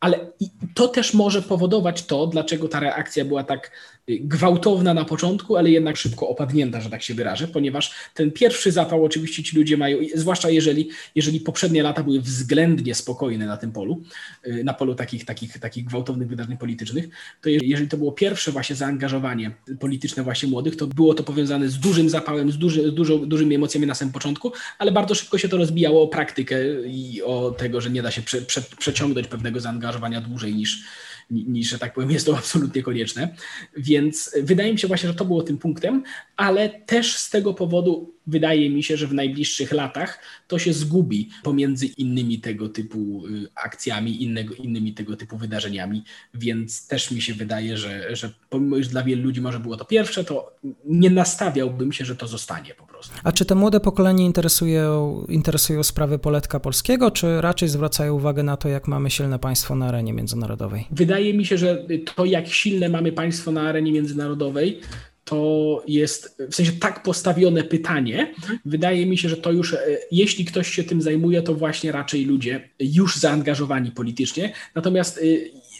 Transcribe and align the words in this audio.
ale 0.00 0.32
to 0.74 0.88
też 0.88 1.14
może 1.14 1.42
powodować 1.42 2.06
to, 2.06 2.26
dlaczego 2.26 2.68
ta 2.68 2.80
reakcja 2.80 3.24
była 3.24 3.44
tak 3.44 3.70
gwałtowna 4.08 4.94
na 4.94 5.04
początku, 5.04 5.56
ale 5.56 5.70
jednak 5.70 5.96
szybko 5.96 6.28
opadnięta, 6.28 6.80
że 6.80 6.90
tak 6.90 7.02
się 7.02 7.14
wyrażę, 7.14 7.48
ponieważ 7.48 7.94
ten 8.14 8.32
pierwszy 8.32 8.72
zapał 8.72 9.04
oczywiście 9.04 9.42
ci 9.42 9.56
ludzie 9.56 9.76
mają, 9.76 9.98
zwłaszcza 10.14 10.50
jeżeli, 10.50 10.88
jeżeli 11.14 11.40
poprzednie 11.40 11.82
lata 11.82 12.02
były 12.02 12.20
względnie 12.20 12.94
spokojne 12.94 13.46
na 13.46 13.56
tym 13.56 13.72
polu, 13.72 14.02
y, 14.46 14.64
na 14.64 14.74
polu 14.74 14.94
takich, 14.94 15.24
takich, 15.24 15.58
takich 15.58 15.84
gwałtownych 15.84 16.28
wydarzeń 16.28 16.56
politycznych, 16.56 17.08
to 17.40 17.48
jeżeli 17.48 17.88
to 17.88 17.96
było 17.96 18.12
pierwsze 18.12 18.52
właśnie 18.52 18.76
zaangażowanie 18.76 19.50
polityczne 19.80 20.22
właśnie 20.22 20.48
młodych, 20.48 20.76
to 20.76 20.86
było 20.86 21.14
to 21.14 21.22
powiązane 21.22 21.68
z 21.68 21.78
dużym 21.78 22.10
zapałem, 22.10 22.52
z, 22.52 22.58
duży, 22.58 22.90
z 22.90 22.94
dużo, 22.94 23.18
dużymi 23.18 23.54
emocjami 23.54 23.86
na 23.86 23.94
samym 23.94 24.12
początku, 24.12 24.52
ale 24.78 24.92
bardzo 24.92 25.14
szybko 25.14 25.38
się 25.38 25.48
to 25.48 25.56
rozbijało 25.56 26.02
o 26.02 26.08
praktykę 26.08 26.56
i 26.86 27.22
o 27.22 27.50
tego, 27.50 27.80
że 27.80 27.90
nie 27.90 28.02
da 28.02 28.10
się 28.10 28.22
prze, 28.22 28.42
prze, 28.42 28.62
przeciągnąć 28.78 29.26
pewnego 29.26 29.60
zaangażowania 29.60 30.20
dłużej 30.20 30.54
niż, 30.54 30.84
niż, 31.30 31.68
że 31.68 31.78
tak 31.78 31.94
powiem, 31.94 32.10
jest 32.10 32.26
to 32.26 32.38
absolutnie 32.38 32.82
konieczne. 32.82 33.34
Więc 33.76 34.36
wydaje 34.42 34.72
mi 34.72 34.78
się 34.78 34.88
właśnie, 34.88 35.08
że 35.08 35.14
to 35.14 35.24
było 35.24 35.42
tym 35.42 35.58
punktem, 35.58 36.02
ale 36.36 36.68
też 36.68 37.16
z 37.16 37.30
tego 37.30 37.54
powodu 37.54 38.15
wydaje 38.26 38.70
mi 38.70 38.82
się, 38.82 38.96
że 38.96 39.06
w 39.06 39.14
najbliższych 39.14 39.72
latach 39.72 40.18
to 40.48 40.58
się 40.58 40.72
zgubi 40.72 41.30
pomiędzy 41.42 41.86
innymi 41.86 42.38
tego 42.38 42.68
typu 42.68 43.26
y, 43.26 43.48
akcjami, 43.54 44.22
innego, 44.22 44.54
innymi 44.54 44.94
tego 44.94 45.16
typu 45.16 45.36
wydarzeniami, 45.36 46.04
więc 46.34 46.86
też 46.86 47.10
mi 47.10 47.22
się 47.22 47.34
wydaje, 47.34 47.76
że, 47.76 48.16
że 48.16 48.32
pomimo, 48.50 48.82
że 48.82 48.90
dla 48.90 49.02
wielu 49.02 49.22
ludzi 49.22 49.40
może 49.40 49.60
było 49.60 49.76
to 49.76 49.84
pierwsze, 49.84 50.24
to 50.24 50.56
nie 50.84 51.10
nastawiałbym 51.10 51.92
się, 51.92 52.04
że 52.04 52.16
to 52.16 52.26
zostanie 52.26 52.74
po 52.74 52.86
prostu. 52.86 53.14
A 53.24 53.32
czy 53.32 53.44
te 53.44 53.54
młode 53.54 53.80
pokolenie 53.80 54.24
interesują, 54.24 55.24
interesują 55.28 55.82
sprawy 55.82 56.18
poletka 56.18 56.60
polskiego, 56.60 57.10
czy 57.10 57.40
raczej 57.40 57.68
zwracają 57.68 58.14
uwagę 58.14 58.42
na 58.42 58.56
to, 58.56 58.68
jak 58.68 58.88
mamy 58.88 59.10
silne 59.10 59.38
państwo 59.38 59.74
na 59.74 59.86
arenie 59.86 60.12
międzynarodowej? 60.12 60.86
Wydaje 60.90 61.34
mi 61.34 61.44
się, 61.44 61.58
że 61.58 61.86
to, 62.16 62.24
jak 62.24 62.48
silne 62.48 62.88
mamy 62.88 63.12
państwo 63.12 63.52
na 63.52 63.62
arenie 63.62 63.92
międzynarodowej, 63.92 64.80
to 65.26 65.82
jest 65.88 66.42
w 66.50 66.54
sensie 66.54 66.72
tak 66.72 67.02
postawione 67.02 67.64
pytanie. 67.64 68.34
Wydaje 68.64 69.06
mi 69.06 69.18
się, 69.18 69.28
że 69.28 69.36
to 69.36 69.52
już, 69.52 69.74
e, 69.74 69.78
jeśli 70.10 70.44
ktoś 70.44 70.70
się 70.70 70.84
tym 70.84 71.02
zajmuje, 71.02 71.42
to 71.42 71.54
właśnie 71.54 71.92
raczej 71.92 72.24
ludzie 72.24 72.68
już 72.80 73.16
zaangażowani 73.16 73.90
politycznie. 73.90 74.52
Natomiast 74.74 75.18
e, 75.18 75.22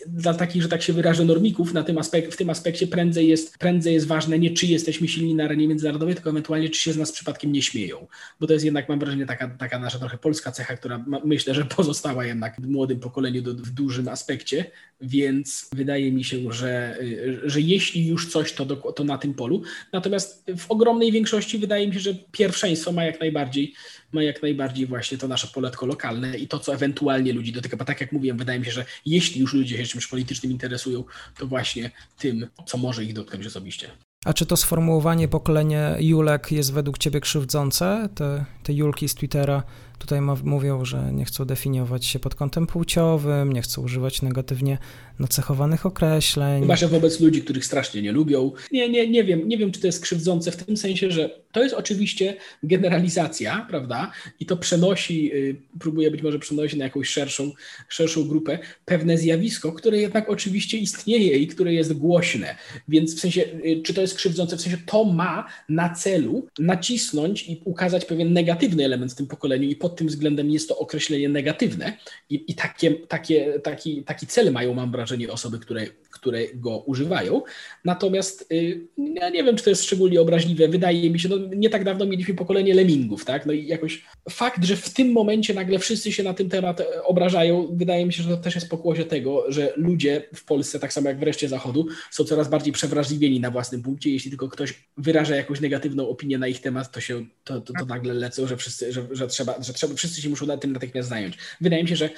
dla 0.09 0.35
takich, 0.35 0.62
że 0.62 0.69
tak 0.69 0.83
się 0.83 0.92
wyrażę, 0.92 1.25
normików 1.25 1.73
na 1.75 1.83
tym 1.83 1.99
aspek 1.99 2.33
w 2.33 2.37
tym 2.37 2.51
aspekcie 2.51 2.87
prędzej 2.87 3.29
jest, 3.29 3.59
prędzej 3.59 3.95
jest 3.95 4.07
ważne 4.07 4.38
nie 4.38 4.51
czy 4.51 4.66
jesteśmy 4.66 5.09
silni 5.09 5.35
na 5.35 5.45
arenie 5.45 5.69
międzynarodowej, 5.69 6.14
tylko 6.14 6.31
ewentualnie 6.31 6.71
czy 6.71 6.81
się 6.81 6.92
z 6.92 6.97
nas 6.97 7.12
przypadkiem 7.12 7.53
nie 7.53 7.62
śmieją. 7.62 8.07
Bo 8.40 8.47
to 8.47 8.53
jest 8.53 8.64
jednak, 8.64 8.88
mam 8.88 8.99
wrażenie, 8.99 9.27
taka, 9.27 9.49
taka 9.49 9.79
nasza 9.79 9.99
trochę 9.99 10.19
polska 10.19 10.53
cecha, 10.53 10.77
która 10.77 10.99
ma, 11.07 11.21
myślę, 11.25 11.55
że 11.55 11.64
pozostała 11.64 12.25
jednak 12.25 12.61
w 12.61 12.66
młodym 12.66 13.01
pokoleniu 13.01 13.42
do, 13.42 13.55
w 13.55 13.71
dużym 13.71 14.09
aspekcie, 14.09 14.71
więc 15.01 15.69
wydaje 15.73 16.12
mi 16.12 16.25
się, 16.25 16.53
że, 16.53 16.99
że 17.45 17.61
jeśli 17.61 18.07
już 18.07 18.29
coś, 18.29 18.53
to, 18.53 18.64
do, 18.64 18.77
to 18.77 19.05
na 19.05 19.19
tym 19.19 19.35
polu. 19.35 19.62
Natomiast 19.92 20.45
w 20.59 20.71
ogromnej 20.71 21.12
większości 21.12 21.59
wydaje 21.59 21.88
mi 21.88 21.95
się, 21.95 22.01
że 22.01 22.14
pierwszeństwo 22.33 22.92
ma 22.92 23.05
jak 23.05 23.21
najbardziej 23.21 23.75
ma 24.12 24.23
jak 24.23 24.42
najbardziej 24.42 24.87
właśnie 24.87 25.19
to 25.19 25.29
nasze 25.29 25.47
poletko 25.47 25.87
lokalne 25.87 26.38
i 26.38 26.49
to, 26.49 26.59
co 26.59 26.75
ewentualnie 26.75 27.33
ludzi 27.33 27.53
dotyka. 27.53 27.77
Bo 27.77 27.85
tak 27.85 28.01
jak 28.01 28.12
mówiłem, 28.12 28.38
wydaje 28.38 28.59
mi 28.59 28.64
się, 28.64 28.73
że 28.73 28.85
jeśli 29.07 29.40
już 29.40 29.55
ludzie 29.55 29.77
się 29.77 29.85
czymś 29.85 30.07
politycznym 30.07 30.53
interesują, 30.53 31.05
to 31.38 31.47
właśnie 31.47 31.90
tym, 32.19 32.47
co 32.66 32.79
może 32.79 33.05
ich 33.05 33.12
dotknąć 33.12 33.47
osobiście. 33.47 33.90
A 34.25 34.33
czy 34.33 34.47
to 34.47 34.57
sformułowanie 34.57 35.29
pokolenie 35.29 35.97
Julek 35.99 36.53
jest 36.53 36.73
według 36.73 36.99
ciebie 36.99 37.21
krzywdzące? 37.21 38.09
Te, 38.14 38.45
te 38.62 38.73
Julki 38.73 39.09
z 39.09 39.14
Twittera 39.14 39.62
tutaj 39.98 40.20
mówią, 40.44 40.85
że 40.85 41.12
nie 41.12 41.24
chcą 41.24 41.44
definiować 41.44 42.04
się 42.04 42.18
pod 42.18 42.35
kątem 42.35 42.66
płciowym, 42.66 43.52
nie 43.52 43.62
chcą 43.62 43.82
używać 43.82 44.22
negatywnie 44.22 44.78
nacechowanych 45.18 45.87
określeń. 45.87 46.62
Chyba, 46.62 46.76
że 46.76 46.88
wobec 46.88 47.20
ludzi, 47.20 47.42
których 47.42 47.64
strasznie 47.64 48.02
nie 48.02 48.12
lubią. 48.12 48.52
Nie, 48.72 48.88
nie, 48.88 49.09
nie 49.09 49.24
wiem, 49.24 49.48
nie 49.48 49.59
wiem, 49.59 49.72
czy 49.72 49.80
to 49.80 49.87
jest 49.87 50.00
krzywdzące 50.00 50.50
w 50.50 50.56
tym 50.56 50.76
sensie, 50.76 51.11
że 51.11 51.30
to 51.52 51.62
jest 51.62 51.74
oczywiście 51.74 52.37
generalizacja, 52.62 53.66
prawda? 53.70 54.12
I 54.40 54.46
to 54.46 54.56
przenosi, 54.56 55.35
y, 55.35 55.56
próbuje 55.80 56.11
być 56.11 56.22
może 56.22 56.38
przenosić 56.38 56.78
na 56.78 56.85
jakąś 56.85 57.09
szerszą, 57.09 57.52
szerszą 57.88 58.28
grupę 58.28 58.59
pewne 58.85 59.18
zjawisko, 59.18 59.72
które 59.72 59.98
jednak 59.98 60.30
oczywiście 60.30 60.78
istnieje 60.78 61.38
i 61.38 61.46
które 61.46 61.74
jest 61.74 61.92
głośne. 61.92 62.56
Więc 62.88 63.16
w 63.16 63.20
sensie, 63.20 63.42
y, 63.42 63.82
czy 63.85 63.94
to 63.94 64.00
jest 64.00 64.14
krzywdzące, 64.14 64.56
w 64.56 64.61
sensie 64.61 64.78
to 64.87 65.04
ma 65.04 65.46
na 65.68 65.94
celu 65.94 66.46
nacisnąć 66.59 67.48
i 67.48 67.61
ukazać 67.64 68.04
pewien 68.04 68.32
negatywny 68.32 68.85
element 68.85 69.12
w 69.12 69.16
tym 69.16 69.26
pokoleniu 69.26 69.68
i 69.68 69.76
pod 69.87 69.96
tym 69.96 70.07
względem 70.07 70.51
jest 70.51 70.68
to 70.68 70.79
określenie 70.79 71.29
negatywne 71.29 71.96
i, 72.31 72.44
i 72.49 72.55
takie, 72.55 72.90
takie, 72.94 73.61
taki, 73.61 74.03
taki 74.03 74.27
cel 74.27 74.53
mają, 74.53 74.75
mam 74.75 74.92
wrażenie, 74.92 75.33
osoby, 75.33 75.59
które, 75.59 75.87
które 76.11 76.55
go 76.55 76.79
używają. 76.79 77.42
Natomiast 77.85 78.53
y, 78.53 78.87
ja 78.99 79.29
nie 79.31 79.44
wiem, 79.44 79.57
czy 79.57 79.64
to 79.64 79.70
jest 79.70 79.85
szczególnie 79.85 80.20
obraźliwe. 80.20 80.68
Wydaje 80.68 81.11
mi 81.11 81.20
się, 81.20 81.29
no 81.29 81.37
nie 81.57 81.70
tak 81.70 81.85
dawno 81.85 82.07
mieliśmy 82.07 82.35
pokolenie 82.35 82.75
lemmingów, 82.75 83.25
tak? 83.25 83.46
No 83.46 83.53
i 83.53 83.66
jakoś 83.66 84.05
fakt, 84.31 84.64
że 84.64 84.77
w 84.77 84.90
tym 84.90 85.12
momencie 85.12 85.55
nagle 85.55 85.79
wszyscy 85.79 86.12
się 86.12 86.22
na 86.22 86.35
ten 86.35 86.49
temat 86.49 86.81
e, 86.81 87.03
obrażają, 87.05 87.68
wydaje 87.72 88.07
mi 88.07 88.12
się, 88.12 88.22
że 88.22 88.29
to 88.29 88.37
też 88.37 88.55
jest 88.55 88.68
pokłosie 88.68 89.05
tego, 89.05 89.53
że 89.53 89.72
ludzie 89.77 90.29
w 90.35 90.44
Polsce, 90.44 90.79
tak 90.79 90.92
samo 90.92 91.09
jak 91.09 91.18
wreszcie 91.18 91.49
Zachodu, 91.49 91.87
są 92.11 92.25
coraz 92.25 92.49
bardziej 92.49 92.72
przewrażliwieni 92.72 93.40
na 93.40 93.51
własnym 93.51 93.83
punkcie. 93.83 94.11
Jeśli 94.11 94.31
tylko 94.31 94.49
ktoś 94.49 94.75
wyraża 94.96 95.37
jakąś 95.37 95.61
negatywną 95.61 96.09
opinię 96.09 96.38
na 96.38 96.49
ich 96.49 96.61
temat, 96.61 96.92
to 96.92 97.01
się 97.01 97.27
to, 97.44 97.61
to, 97.61 97.72
to 97.79 97.85
nagle 97.85 98.14
lecą, 98.14 98.46
że 98.46 98.57
wszyscy, 98.57 98.92
że, 98.92 99.07
że, 99.11 99.27
trzeba, 99.27 99.62
że 99.62 99.72
trzeba, 99.76 99.94
wszyscy 99.94 100.22
się 100.22 100.28
muszą 100.28 100.46
na 100.46 100.56
tym 100.56 100.72
natychmiast 100.72 101.08
zająć. 101.08 101.38
Wydaje 101.60 101.82
mi 101.82 101.88
się, 101.88 101.96
że 101.96 102.10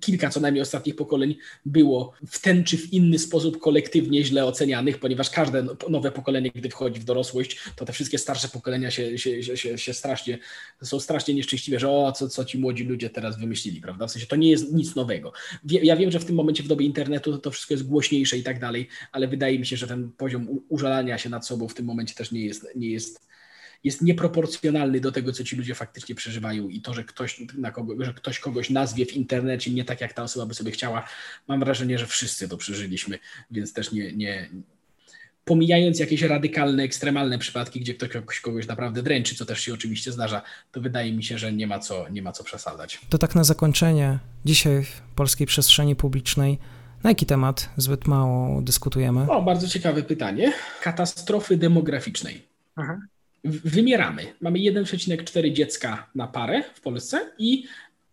kilka 0.00 0.30
co 0.30 0.40
najmniej 0.40 0.62
ostatnich 0.62 0.96
pokoleń 0.96 1.36
było 1.66 2.12
w 2.26 2.40
ten 2.40 2.64
czy 2.64 2.76
w 2.76 2.92
inny 2.92 3.18
sposób 3.18 3.58
kolektywnie 3.58 4.24
źle 4.24 4.44
ocenianych, 4.44 4.98
ponieważ 4.98 5.30
każde 5.30 5.66
nowe 5.88 6.12
pokolenie, 6.12 6.50
gdy 6.54 6.70
wchodzi 6.70 7.00
w 7.00 7.04
dorosłość, 7.04 7.60
to 7.76 7.84
te 7.84 7.92
wszystkie 7.92 8.18
starsze 8.18 8.48
pokolenia 8.48 8.90
się, 8.90 9.18
się, 9.18 9.56
się, 9.56 9.78
się 9.78 9.94
strasznie, 9.94 10.38
są 10.82 11.00
strasznie 11.00 11.34
nieszczęśliwe, 11.34 11.80
że 11.80 11.90
o, 11.90 12.12
co, 12.12 12.28
co 12.28 12.44
ci 12.44 12.58
młodzi 12.58 12.84
ludzie 12.84 13.10
teraz 13.10 13.40
wymyślili, 13.40 13.80
prawda? 13.80 14.06
W 14.06 14.10
sensie 14.10 14.26
to 14.26 14.36
nie 14.36 14.50
jest 14.50 14.72
nic 14.72 14.94
nowego. 14.94 15.32
Ja 15.64 15.96
wiem, 15.96 16.10
że 16.10 16.20
w 16.20 16.24
tym 16.24 16.36
momencie 16.36 16.62
w 16.62 16.68
dobie 16.68 16.86
internetu 16.86 17.32
to, 17.32 17.38
to 17.38 17.50
wszystko 17.50 17.74
jest 17.74 17.86
głośniejsze 17.86 18.38
i 18.38 18.42
tak 18.42 18.60
dalej, 18.60 18.88
ale 19.12 19.28
wydaje 19.28 19.58
mi 19.58 19.66
się, 19.66 19.76
że 19.76 19.86
ten 19.86 20.12
poziom 20.12 20.60
użalania 20.68 21.18
się 21.18 21.30
nad 21.30 21.46
sobą 21.46 21.68
w 21.68 21.74
tym 21.74 21.86
momencie 21.86 22.14
też 22.14 22.32
nie 22.32 22.44
jest, 22.44 22.66
nie 22.76 22.90
jest 22.90 23.31
jest 23.84 24.02
nieproporcjonalny 24.02 25.00
do 25.00 25.12
tego, 25.12 25.32
co 25.32 25.44
ci 25.44 25.56
ludzie 25.56 25.74
faktycznie 25.74 26.14
przeżywają 26.14 26.68
i 26.68 26.80
to, 26.80 26.94
że 26.94 27.04
ktoś, 27.04 27.40
na 27.58 27.70
kogo, 27.70 28.04
że 28.04 28.14
ktoś 28.14 28.38
kogoś 28.38 28.70
nazwie 28.70 29.06
w 29.06 29.16
internecie 29.16 29.70
nie 29.70 29.84
tak, 29.84 30.00
jak 30.00 30.12
ta 30.12 30.22
osoba 30.22 30.46
by 30.46 30.54
sobie 30.54 30.70
chciała, 30.70 31.08
mam 31.48 31.60
wrażenie, 31.60 31.98
że 31.98 32.06
wszyscy 32.06 32.48
to 32.48 32.56
przeżyliśmy, 32.56 33.18
więc 33.50 33.72
też 33.72 33.92
nie, 33.92 34.12
nie 34.12 34.48
pomijając 35.44 35.98
jakieś 35.98 36.22
radykalne, 36.22 36.82
ekstremalne 36.82 37.38
przypadki, 37.38 37.80
gdzie 37.80 37.94
ktoś 37.94 38.40
kogoś 38.40 38.66
naprawdę 38.66 39.02
dręczy, 39.02 39.34
co 39.34 39.46
też 39.46 39.60
się 39.60 39.74
oczywiście 39.74 40.12
zdarza, 40.12 40.42
to 40.72 40.80
wydaje 40.80 41.12
mi 41.12 41.24
się, 41.24 41.38
że 41.38 41.52
nie 41.52 41.66
ma 41.66 41.78
co, 41.78 42.08
nie 42.08 42.22
ma 42.22 42.32
co 42.32 42.44
przesadzać. 42.44 43.00
To 43.08 43.18
tak 43.18 43.34
na 43.34 43.44
zakończenie, 43.44 44.18
dzisiaj 44.44 44.84
w 44.84 45.00
polskiej 45.14 45.46
przestrzeni 45.46 45.96
publicznej 45.96 46.58
na 47.04 47.10
jaki 47.10 47.26
temat 47.26 47.70
zbyt 47.76 48.06
mało 48.06 48.62
dyskutujemy? 48.62 49.30
O, 49.30 49.42
bardzo 49.42 49.68
ciekawe 49.68 50.02
pytanie. 50.02 50.52
Katastrofy 50.82 51.56
demograficznej. 51.56 52.42
Aha 52.76 52.98
wymieramy. 53.44 54.22
Mamy 54.40 54.58
1,4 54.58 55.52
dziecka 55.52 56.10
na 56.14 56.26
parę 56.26 56.62
w 56.74 56.80
Polsce 56.80 57.20
i 57.38 57.64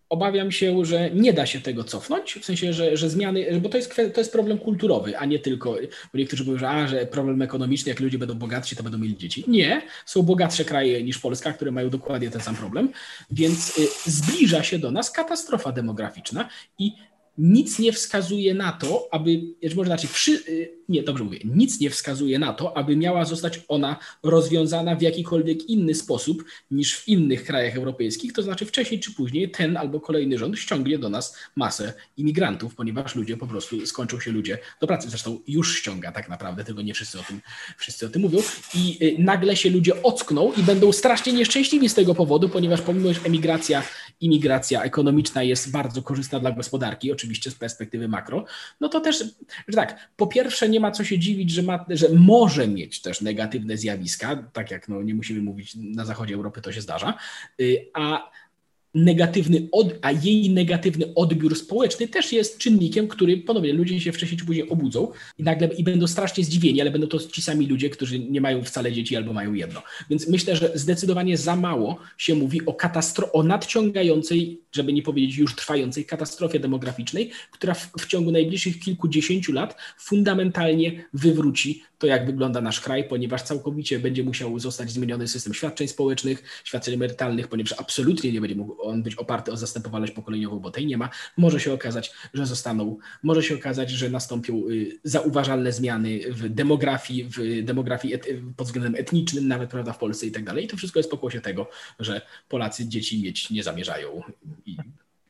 obawiam 0.09 0.51
się, 0.51 0.85
że 0.85 1.09
nie 1.11 1.33
da 1.33 1.45
się 1.45 1.61
tego 1.61 1.83
cofnąć, 1.83 2.33
w 2.41 2.45
sensie, 2.45 2.73
że, 2.73 2.97
że 2.97 3.09
zmiany, 3.09 3.61
bo 3.61 3.69
to 3.69 3.77
jest, 3.77 3.95
to 3.95 4.21
jest 4.21 4.31
problem 4.31 4.57
kulturowy, 4.57 5.17
a 5.17 5.25
nie 5.25 5.39
tylko, 5.39 5.75
bo 6.13 6.19
niektórzy 6.19 6.43
mówią, 6.43 6.57
że, 6.57 6.69
a, 6.69 6.87
że 6.87 7.05
problem 7.05 7.41
ekonomiczny, 7.41 7.89
jak 7.89 7.99
ludzie 7.99 8.17
będą 8.17 8.35
bogatsi, 8.35 8.75
to 8.75 8.83
będą 8.83 8.97
mieli 8.97 9.17
dzieci. 9.17 9.43
Nie, 9.47 9.81
są 10.05 10.21
bogatsze 10.21 10.65
kraje 10.65 11.03
niż 11.03 11.19
Polska, 11.19 11.53
które 11.53 11.71
mają 11.71 11.89
dokładnie 11.89 12.29
ten 12.29 12.41
sam 12.41 12.55
problem, 12.55 12.89
więc 13.31 13.77
y, 13.77 13.87
zbliża 14.11 14.63
się 14.63 14.79
do 14.79 14.91
nas 14.91 15.11
katastrofa 15.11 15.71
demograficzna 15.71 16.49
i 16.79 16.91
nic 17.39 17.79
nie 17.79 17.91
wskazuje 17.91 18.53
na 18.53 18.71
to, 18.71 19.07
aby, 19.11 19.41
może 19.75 19.87
znaczy, 19.87 20.07
przy, 20.07 20.31
y, 20.31 20.79
nie, 20.89 21.03
dobrze 21.03 21.23
mówię, 21.23 21.39
nic 21.45 21.79
nie 21.79 21.89
wskazuje 21.89 22.39
na 22.39 22.53
to, 22.53 22.77
aby 22.77 22.95
miała 22.95 23.25
zostać 23.25 23.59
ona 23.67 23.97
rozwiązana 24.23 24.95
w 24.95 25.01
jakikolwiek 25.01 25.69
inny 25.69 25.95
sposób 25.95 26.43
niż 26.71 26.95
w 26.95 27.07
innych 27.07 27.43
krajach 27.43 27.75
europejskich, 27.75 28.33
to 28.33 28.43
znaczy 28.43 28.65
wcześniej 28.65 28.99
czy 28.99 29.13
później 29.13 29.51
ten 29.51 29.77
albo 29.77 29.99
kolejny 29.99 30.37
rząd 30.37 30.59
ściągnie 30.59 30.99
do 30.99 31.09
nas 31.09 31.37
masę 31.55 31.93
imigrantów, 32.17 32.75
ponieważ 32.75 33.15
ludzie 33.15 33.37
po 33.37 33.47
prostu 33.47 33.87
skończą 33.87 34.19
się 34.19 34.31
ludzie 34.31 34.57
do 34.81 34.87
pracy. 34.87 35.09
Zresztą 35.09 35.39
już 35.47 35.77
ściąga 35.77 36.11
tak 36.11 36.29
naprawdę, 36.29 36.63
tylko 36.63 36.81
nie 36.81 36.93
wszyscy 36.93 37.19
o 37.19 37.23
tym, 37.23 37.41
wszyscy 37.77 38.05
o 38.05 38.09
tym 38.09 38.21
mówią. 38.21 38.39
I 38.75 38.97
y, 39.01 39.15
nagle 39.19 39.55
się 39.55 39.69
ludzie 39.69 40.03
ockną 40.03 40.53
i 40.53 40.63
będą 40.63 40.91
strasznie 40.91 41.33
nieszczęśliwi 41.33 41.89
z 41.89 41.93
tego 41.93 42.15
powodu, 42.15 42.49
ponieważ 42.49 42.81
pomimo, 42.81 43.13
że 43.13 43.19
emigracja, 43.23 43.83
imigracja 44.21 44.83
ekonomiczna 44.83 45.43
jest 45.43 45.71
bardzo 45.71 46.01
korzystna 46.01 46.39
dla 46.39 46.51
gospodarki, 46.51 47.11
oczywiście 47.11 47.51
z 47.51 47.55
perspektywy 47.55 48.07
makro, 48.07 48.45
no 48.79 48.89
to 48.89 48.99
też, 48.99 49.23
że 49.67 49.75
tak, 49.75 50.09
po 50.17 50.27
pierwsze 50.27 50.69
nie 50.69 50.79
ma 50.79 50.91
co 50.91 51.03
się 51.03 51.19
dziwić, 51.19 51.51
że, 51.51 51.63
ma, 51.63 51.85
że 51.89 52.09
może 52.09 52.67
mieć 52.67 53.01
też 53.01 53.21
negatywne 53.21 53.77
zjawiska, 53.77 54.35
tak 54.53 54.71
jak 54.71 54.89
no, 54.89 55.01
nie 55.01 55.15
musimy 55.15 55.41
mówić, 55.41 55.75
na 55.75 56.05
zachodzie 56.05 56.35
Europy 56.35 56.61
to 56.61 56.71
się 56.71 56.81
zdarza, 56.81 57.13
y, 57.61 57.85
a 57.93 58.31
negatywny 58.93 59.67
od, 59.71 59.93
a 60.01 60.11
jej 60.11 60.49
negatywny 60.49 61.13
odbiór 61.15 61.55
społeczny 61.55 62.07
też 62.07 62.33
jest 62.33 62.57
czynnikiem, 62.57 63.07
który 63.07 63.37
ponownie 63.37 63.73
ludzie 63.73 64.01
się 64.01 64.11
wcześniej 64.11 64.39
czy 64.39 64.45
później 64.45 64.69
obudzą 64.69 65.11
i 65.37 65.43
nagle 65.43 65.67
i 65.67 65.83
będą 65.83 66.07
strasznie 66.07 66.43
zdziwieni, 66.43 66.81
ale 66.81 66.91
będą 66.91 67.07
to 67.07 67.19
ci 67.19 67.41
sami 67.41 67.67
ludzie, 67.67 67.89
którzy 67.89 68.19
nie 68.19 68.41
mają 68.41 68.63
wcale 68.63 68.91
dzieci 68.91 69.15
albo 69.15 69.33
mają 69.33 69.53
jedno. 69.53 69.81
Więc 70.09 70.27
myślę, 70.27 70.55
że 70.55 70.71
zdecydowanie 70.75 71.37
za 71.37 71.55
mało 71.55 71.97
się 72.17 72.35
mówi 72.35 72.65
o 72.65 72.73
katastrofie, 72.73 73.31
o 73.33 73.43
nadciągającej, 73.43 74.61
żeby 74.71 74.93
nie 74.93 75.01
powiedzieć 75.01 75.37
już 75.37 75.55
trwającej 75.55 76.05
katastrofie 76.05 76.59
demograficznej, 76.59 77.31
która 77.51 77.73
w, 77.73 77.91
w 77.99 78.07
ciągu 78.07 78.31
najbliższych 78.31 78.79
kilkudziesięciu 78.79 79.53
lat 79.53 79.75
fundamentalnie 79.97 81.03
wywróci 81.13 81.83
to, 81.99 82.07
jak 82.07 82.25
wygląda 82.25 82.61
nasz 82.61 82.81
kraj, 82.81 83.03
ponieważ 83.03 83.41
całkowicie 83.41 83.99
będzie 83.99 84.23
musiał 84.23 84.59
zostać 84.59 84.91
zmieniony 84.91 85.27
system 85.27 85.53
świadczeń 85.53 85.87
społecznych, 85.87 86.43
świadczeń 86.63 86.93
emerytalnych, 86.93 87.47
ponieważ 87.47 87.73
absolutnie 87.77 88.31
nie 88.31 88.41
będzie 88.41 88.55
mógł 88.55 88.78
on 88.81 89.03
być 89.03 89.15
oparty 89.15 89.51
o 89.51 89.57
zastępowalność 89.57 90.13
pokoleniową, 90.13 90.59
bo 90.59 90.71
tej 90.71 90.85
nie 90.85 90.97
ma. 90.97 91.09
Może 91.37 91.59
się 91.59 91.73
okazać, 91.73 92.11
że 92.33 92.45
zostaną, 92.45 92.97
może 93.23 93.43
się 93.43 93.55
okazać, 93.55 93.91
że 93.91 94.09
nastąpią 94.09 94.63
y, 94.69 94.99
zauważalne 95.03 95.71
zmiany 95.71 96.19
w 96.29 96.49
demografii, 96.49 97.23
w 97.23 97.63
demografii 97.63 98.13
et, 98.13 98.27
pod 98.57 98.67
względem 98.67 98.95
etnicznym, 98.95 99.47
nawet 99.47 99.69
prawda, 99.69 99.93
w 99.93 99.97
Polsce 99.97 100.27
i 100.27 100.31
tak 100.31 100.43
dalej. 100.43 100.65
I 100.65 100.67
to 100.67 100.77
wszystko 100.77 100.99
jest 100.99 101.11
pokłosie 101.11 101.41
tego, 101.41 101.69
że 101.99 102.21
Polacy 102.49 102.87
dzieci 102.87 103.21
mieć 103.21 103.49
nie 103.49 103.63
zamierzają. 103.63 104.21
I, 104.65 104.77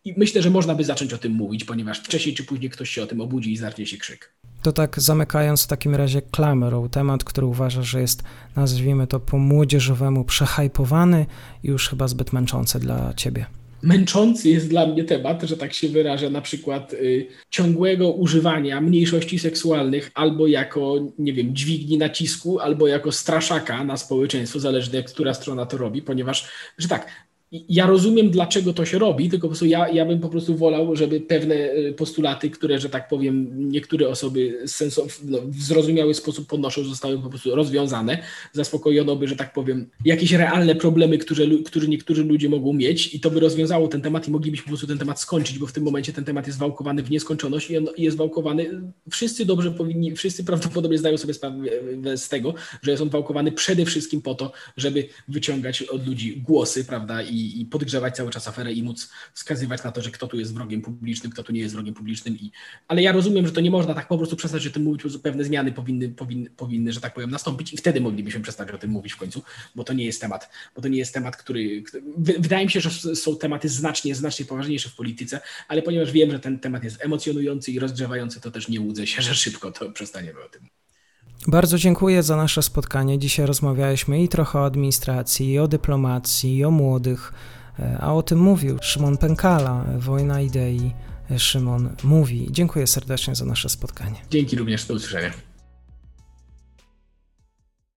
i 0.06 0.14
myślę, 0.18 0.42
że 0.42 0.50
można 0.50 0.76
by 0.76 0.84
zacząć 0.84 1.14
o 1.14 1.18
tym 1.18 1.32
mówić, 1.32 1.64
ponieważ 1.64 2.00
wcześniej 2.00 2.36
czy 2.36 2.44
później 2.44 2.70
ktoś 2.70 2.90
się 2.90 3.04
o 3.04 3.08
tym 3.08 3.22
obudzi 3.22 3.54
i 3.54 3.58
zacznie 3.58 3.86
się 3.86 3.98
krzyk. 3.98 4.34
To 4.62 4.72
tak 4.72 5.00
zamykając 5.00 5.63
w 5.63 5.67
takim 5.67 5.95
razie 5.95 6.22
klamrą, 6.22 6.89
temat, 6.89 7.24
który 7.24 7.48
uważasz, 7.48 7.88
że 7.88 8.02
jest, 8.02 8.24
nazwijmy 8.56 9.08
to 9.08 9.19
po 9.19 9.38
młodzieżowemu, 9.38 10.24
przehajpowany 10.24 11.26
i 11.63 11.67
już 11.67 11.89
chyba 11.89 12.08
zbyt 12.08 12.34
męczący 12.34 12.80
dla 12.80 13.13
ciebie. 13.13 13.45
Męczący 13.82 14.50
jest 14.50 14.69
dla 14.69 14.88
mnie 14.88 15.04
temat, 15.04 15.43
że 15.43 15.58
tak 15.58 15.74
się 15.74 15.89
wyrażę, 15.89 16.30
na 16.30 16.41
przykład 16.41 16.93
y, 16.93 17.28
ciągłego 17.50 18.12
używania 18.12 18.82
mniejszości 18.82 19.39
seksualnych 19.39 20.12
albo 20.13 20.48
jako, 20.48 20.95
nie 21.19 21.34
wiem, 21.34 21.56
dźwigni 21.56 21.98
nacisku, 21.98 22.60
albo 22.60 22.88
jako 22.88 23.12
straszaka 23.12 23.84
na 23.84 23.98
społeczeństwo, 23.98 24.60
zależnie 24.60 25.04
która 25.04 25.34
strona 25.34 25.65
to 25.65 25.78
robi, 25.78 26.02
ponieważ, 26.02 26.50
że 26.78 26.88
tak, 26.88 27.08
ja 27.52 27.88
rozumiem, 27.88 28.30
dlaczego 28.30 28.74
to 28.74 28.86
się 28.86 29.00
robi, 29.00 29.30
tylko 29.30 29.48
po 29.48 29.50
prostu 29.50 29.66
ja, 29.66 29.90
ja 29.90 30.06
bym 30.06 30.20
po 30.20 30.30
prostu 30.30 30.58
wolał, 30.58 30.96
żeby 30.96 31.22
pewne 31.22 31.56
e, 31.56 31.94
postulaty, 31.94 32.50
które, 32.50 32.80
że 32.80 32.90
tak 32.90 33.08
powiem, 33.08 33.50
niektóre 33.72 34.10
osoby 34.10 34.60
sensow, 34.66 35.20
no, 35.24 35.40
w 35.46 35.62
zrozumiały 35.62 36.14
sposób 36.14 36.48
podnoszą, 36.48 36.84
zostały 36.84 37.20
po 37.20 37.30
prostu 37.30 37.56
rozwiązane. 37.56 38.24
Zaspokojono 38.54 39.16
by, 39.16 39.28
że 39.28 39.36
tak 39.36 39.54
powiem, 39.54 39.90
jakieś 40.06 40.32
realne 40.32 40.76
problemy, 40.76 41.18
które, 41.18 41.46
które 41.66 41.88
niektórzy 41.88 42.24
ludzie 42.24 42.50
mogą 42.50 42.74
mieć 42.74 43.16
i 43.16 43.20
to 43.20 43.32
by 43.32 43.40
rozwiązało 43.40 43.88
ten 43.88 44.02
temat 44.02 44.28
i 44.28 44.32
moglibyśmy 44.32 44.64
po 44.64 44.70
prostu 44.70 44.88
ten 44.88 44.98
temat 44.98 45.20
skończyć, 45.22 45.60
bo 45.60 45.68
w 45.68 45.72
tym 45.72 45.84
momencie 45.84 46.14
ten 46.14 46.26
temat 46.26 46.48
jest 46.48 46.60
wałkowany 46.60 47.04
w 47.04 47.12
nieskończoność 47.12 47.70
i 47.70 47.78
on 47.78 47.88
jest 47.98 48.18
wałkowany, 48.18 48.82
wszyscy 49.12 49.46
dobrze 49.46 49.72
powinni, 49.72 50.16
wszyscy 50.16 50.44
prawdopodobnie 50.44 50.98
zdają 50.98 51.18
sobie 51.18 51.34
sprawę 51.34 51.58
z 52.18 52.30
tego, 52.30 52.54
że 52.82 52.92
jest 52.92 53.04
on 53.04 53.10
wałkowany 53.10 53.52
przede 53.52 53.86
wszystkim 53.86 54.22
po 54.22 54.36
to, 54.36 54.52
żeby 54.78 55.08
wyciągać 55.28 55.82
od 55.82 56.08
ludzi 56.08 56.42
głosy, 56.48 56.86
prawda, 56.86 57.24
i 57.24 57.38
i, 57.39 57.65
podgrzewać 57.65 58.15
cały 58.15 58.32
czas 58.32 58.47
aferę 58.47 58.73
i 58.73 58.84
móc 58.84 59.10
wskazywać 59.34 59.84
na 59.84 59.91
to, 59.91 60.02
że 60.02 60.12
kto 60.12 60.28
tu 60.28 60.39
jest 60.39 60.54
wrogiem 60.54 60.82
publicznym, 60.82 61.32
kto 61.32 61.43
tu 61.43 61.52
nie 61.52 61.60
jest 61.60 61.73
wrogiem 61.75 61.93
publicznym. 61.93 62.38
I, 62.39 62.52
ale 62.88 63.02
ja 63.02 63.12
rozumiem, 63.12 63.47
że 63.47 63.52
to 63.52 63.62
nie 63.62 63.71
można 63.71 63.93
tak 63.93 64.08
po 64.08 64.17
prostu 64.17 64.36
przestać 64.36 64.67
o 64.67 64.69
tym 64.69 64.84
mówić, 64.84 65.02
prostu 65.02 65.19
pewne 65.19 65.43
zmiany 65.43 65.71
powinny, 65.71 66.10
powinny, 66.10 66.49
powinny, 66.49 66.93
że 66.93 67.02
tak 67.02 67.13
powiem, 67.13 67.32
nastąpić 67.32 67.73
i 67.73 67.78
wtedy 67.78 68.02
moglibyśmy 68.02 68.41
przestać 68.41 68.71
o 68.71 68.78
tym 68.78 68.91
mówić 68.91 69.13
w 69.13 69.17
końcu, 69.17 69.41
bo 69.75 69.84
to 69.84 69.93
nie 69.93 70.06
jest 70.06 70.21
temat, 70.21 70.49
bo 70.75 70.82
to 70.82 70.88
nie 70.88 70.97
jest 70.97 71.13
temat, 71.13 71.38
który 71.38 71.84
wydaje 72.17 72.65
mi 72.65 72.71
się, 72.71 72.82
że 72.82 73.15
są 73.15 73.36
tematy 73.36 73.69
znacznie, 73.69 74.15
znacznie 74.15 74.45
poważniejsze 74.45 74.89
w 74.89 74.95
polityce, 74.95 75.41
ale 75.67 75.82
ponieważ 75.82 76.12
wiem, 76.12 76.32
że 76.32 76.39
ten 76.39 76.60
temat 76.60 76.84
jest 76.84 77.06
emocjonujący 77.06 77.71
i 77.71 77.80
rozgrzewający, 77.80 78.41
to 78.41 78.52
też 78.52 78.69
nie 78.69 78.82
łudzę 78.82 79.08
się, 79.08 79.21
że 79.21 79.36
szybko 79.36 79.71
to 79.71 79.91
przestaniemy 79.91 80.43
o 80.43 80.49
tym. 80.49 80.79
Bardzo 81.47 81.78
dziękuję 81.78 82.23
za 82.23 82.36
nasze 82.36 82.63
spotkanie. 82.63 83.19
Dzisiaj 83.19 83.45
rozmawialiśmy 83.45 84.23
i 84.23 84.28
trochę 84.28 84.60
o 84.60 84.65
administracji, 84.65 85.52
i 85.52 85.60
o 85.60 85.67
dyplomacji, 85.67 86.58
i 86.58 86.65
o 86.65 86.71
młodych, 86.71 87.34
e, 87.80 87.97
a 88.02 88.13
o 88.13 88.23
tym 88.23 88.39
mówił 88.39 88.78
Szymon 88.82 89.17
Pękala, 89.17 89.86
Wojna 89.97 90.41
Idei. 90.41 90.93
Szymon 91.38 91.89
mówi. 92.04 92.47
Dziękuję 92.52 92.88
serdecznie 92.88 93.36
za 93.36 93.45
nasze 93.45 93.69
spotkanie. 93.69 94.15
Dzięki 94.30 94.56
również, 94.56 94.86
do 94.86 94.93
usłyszenia. 94.93 95.49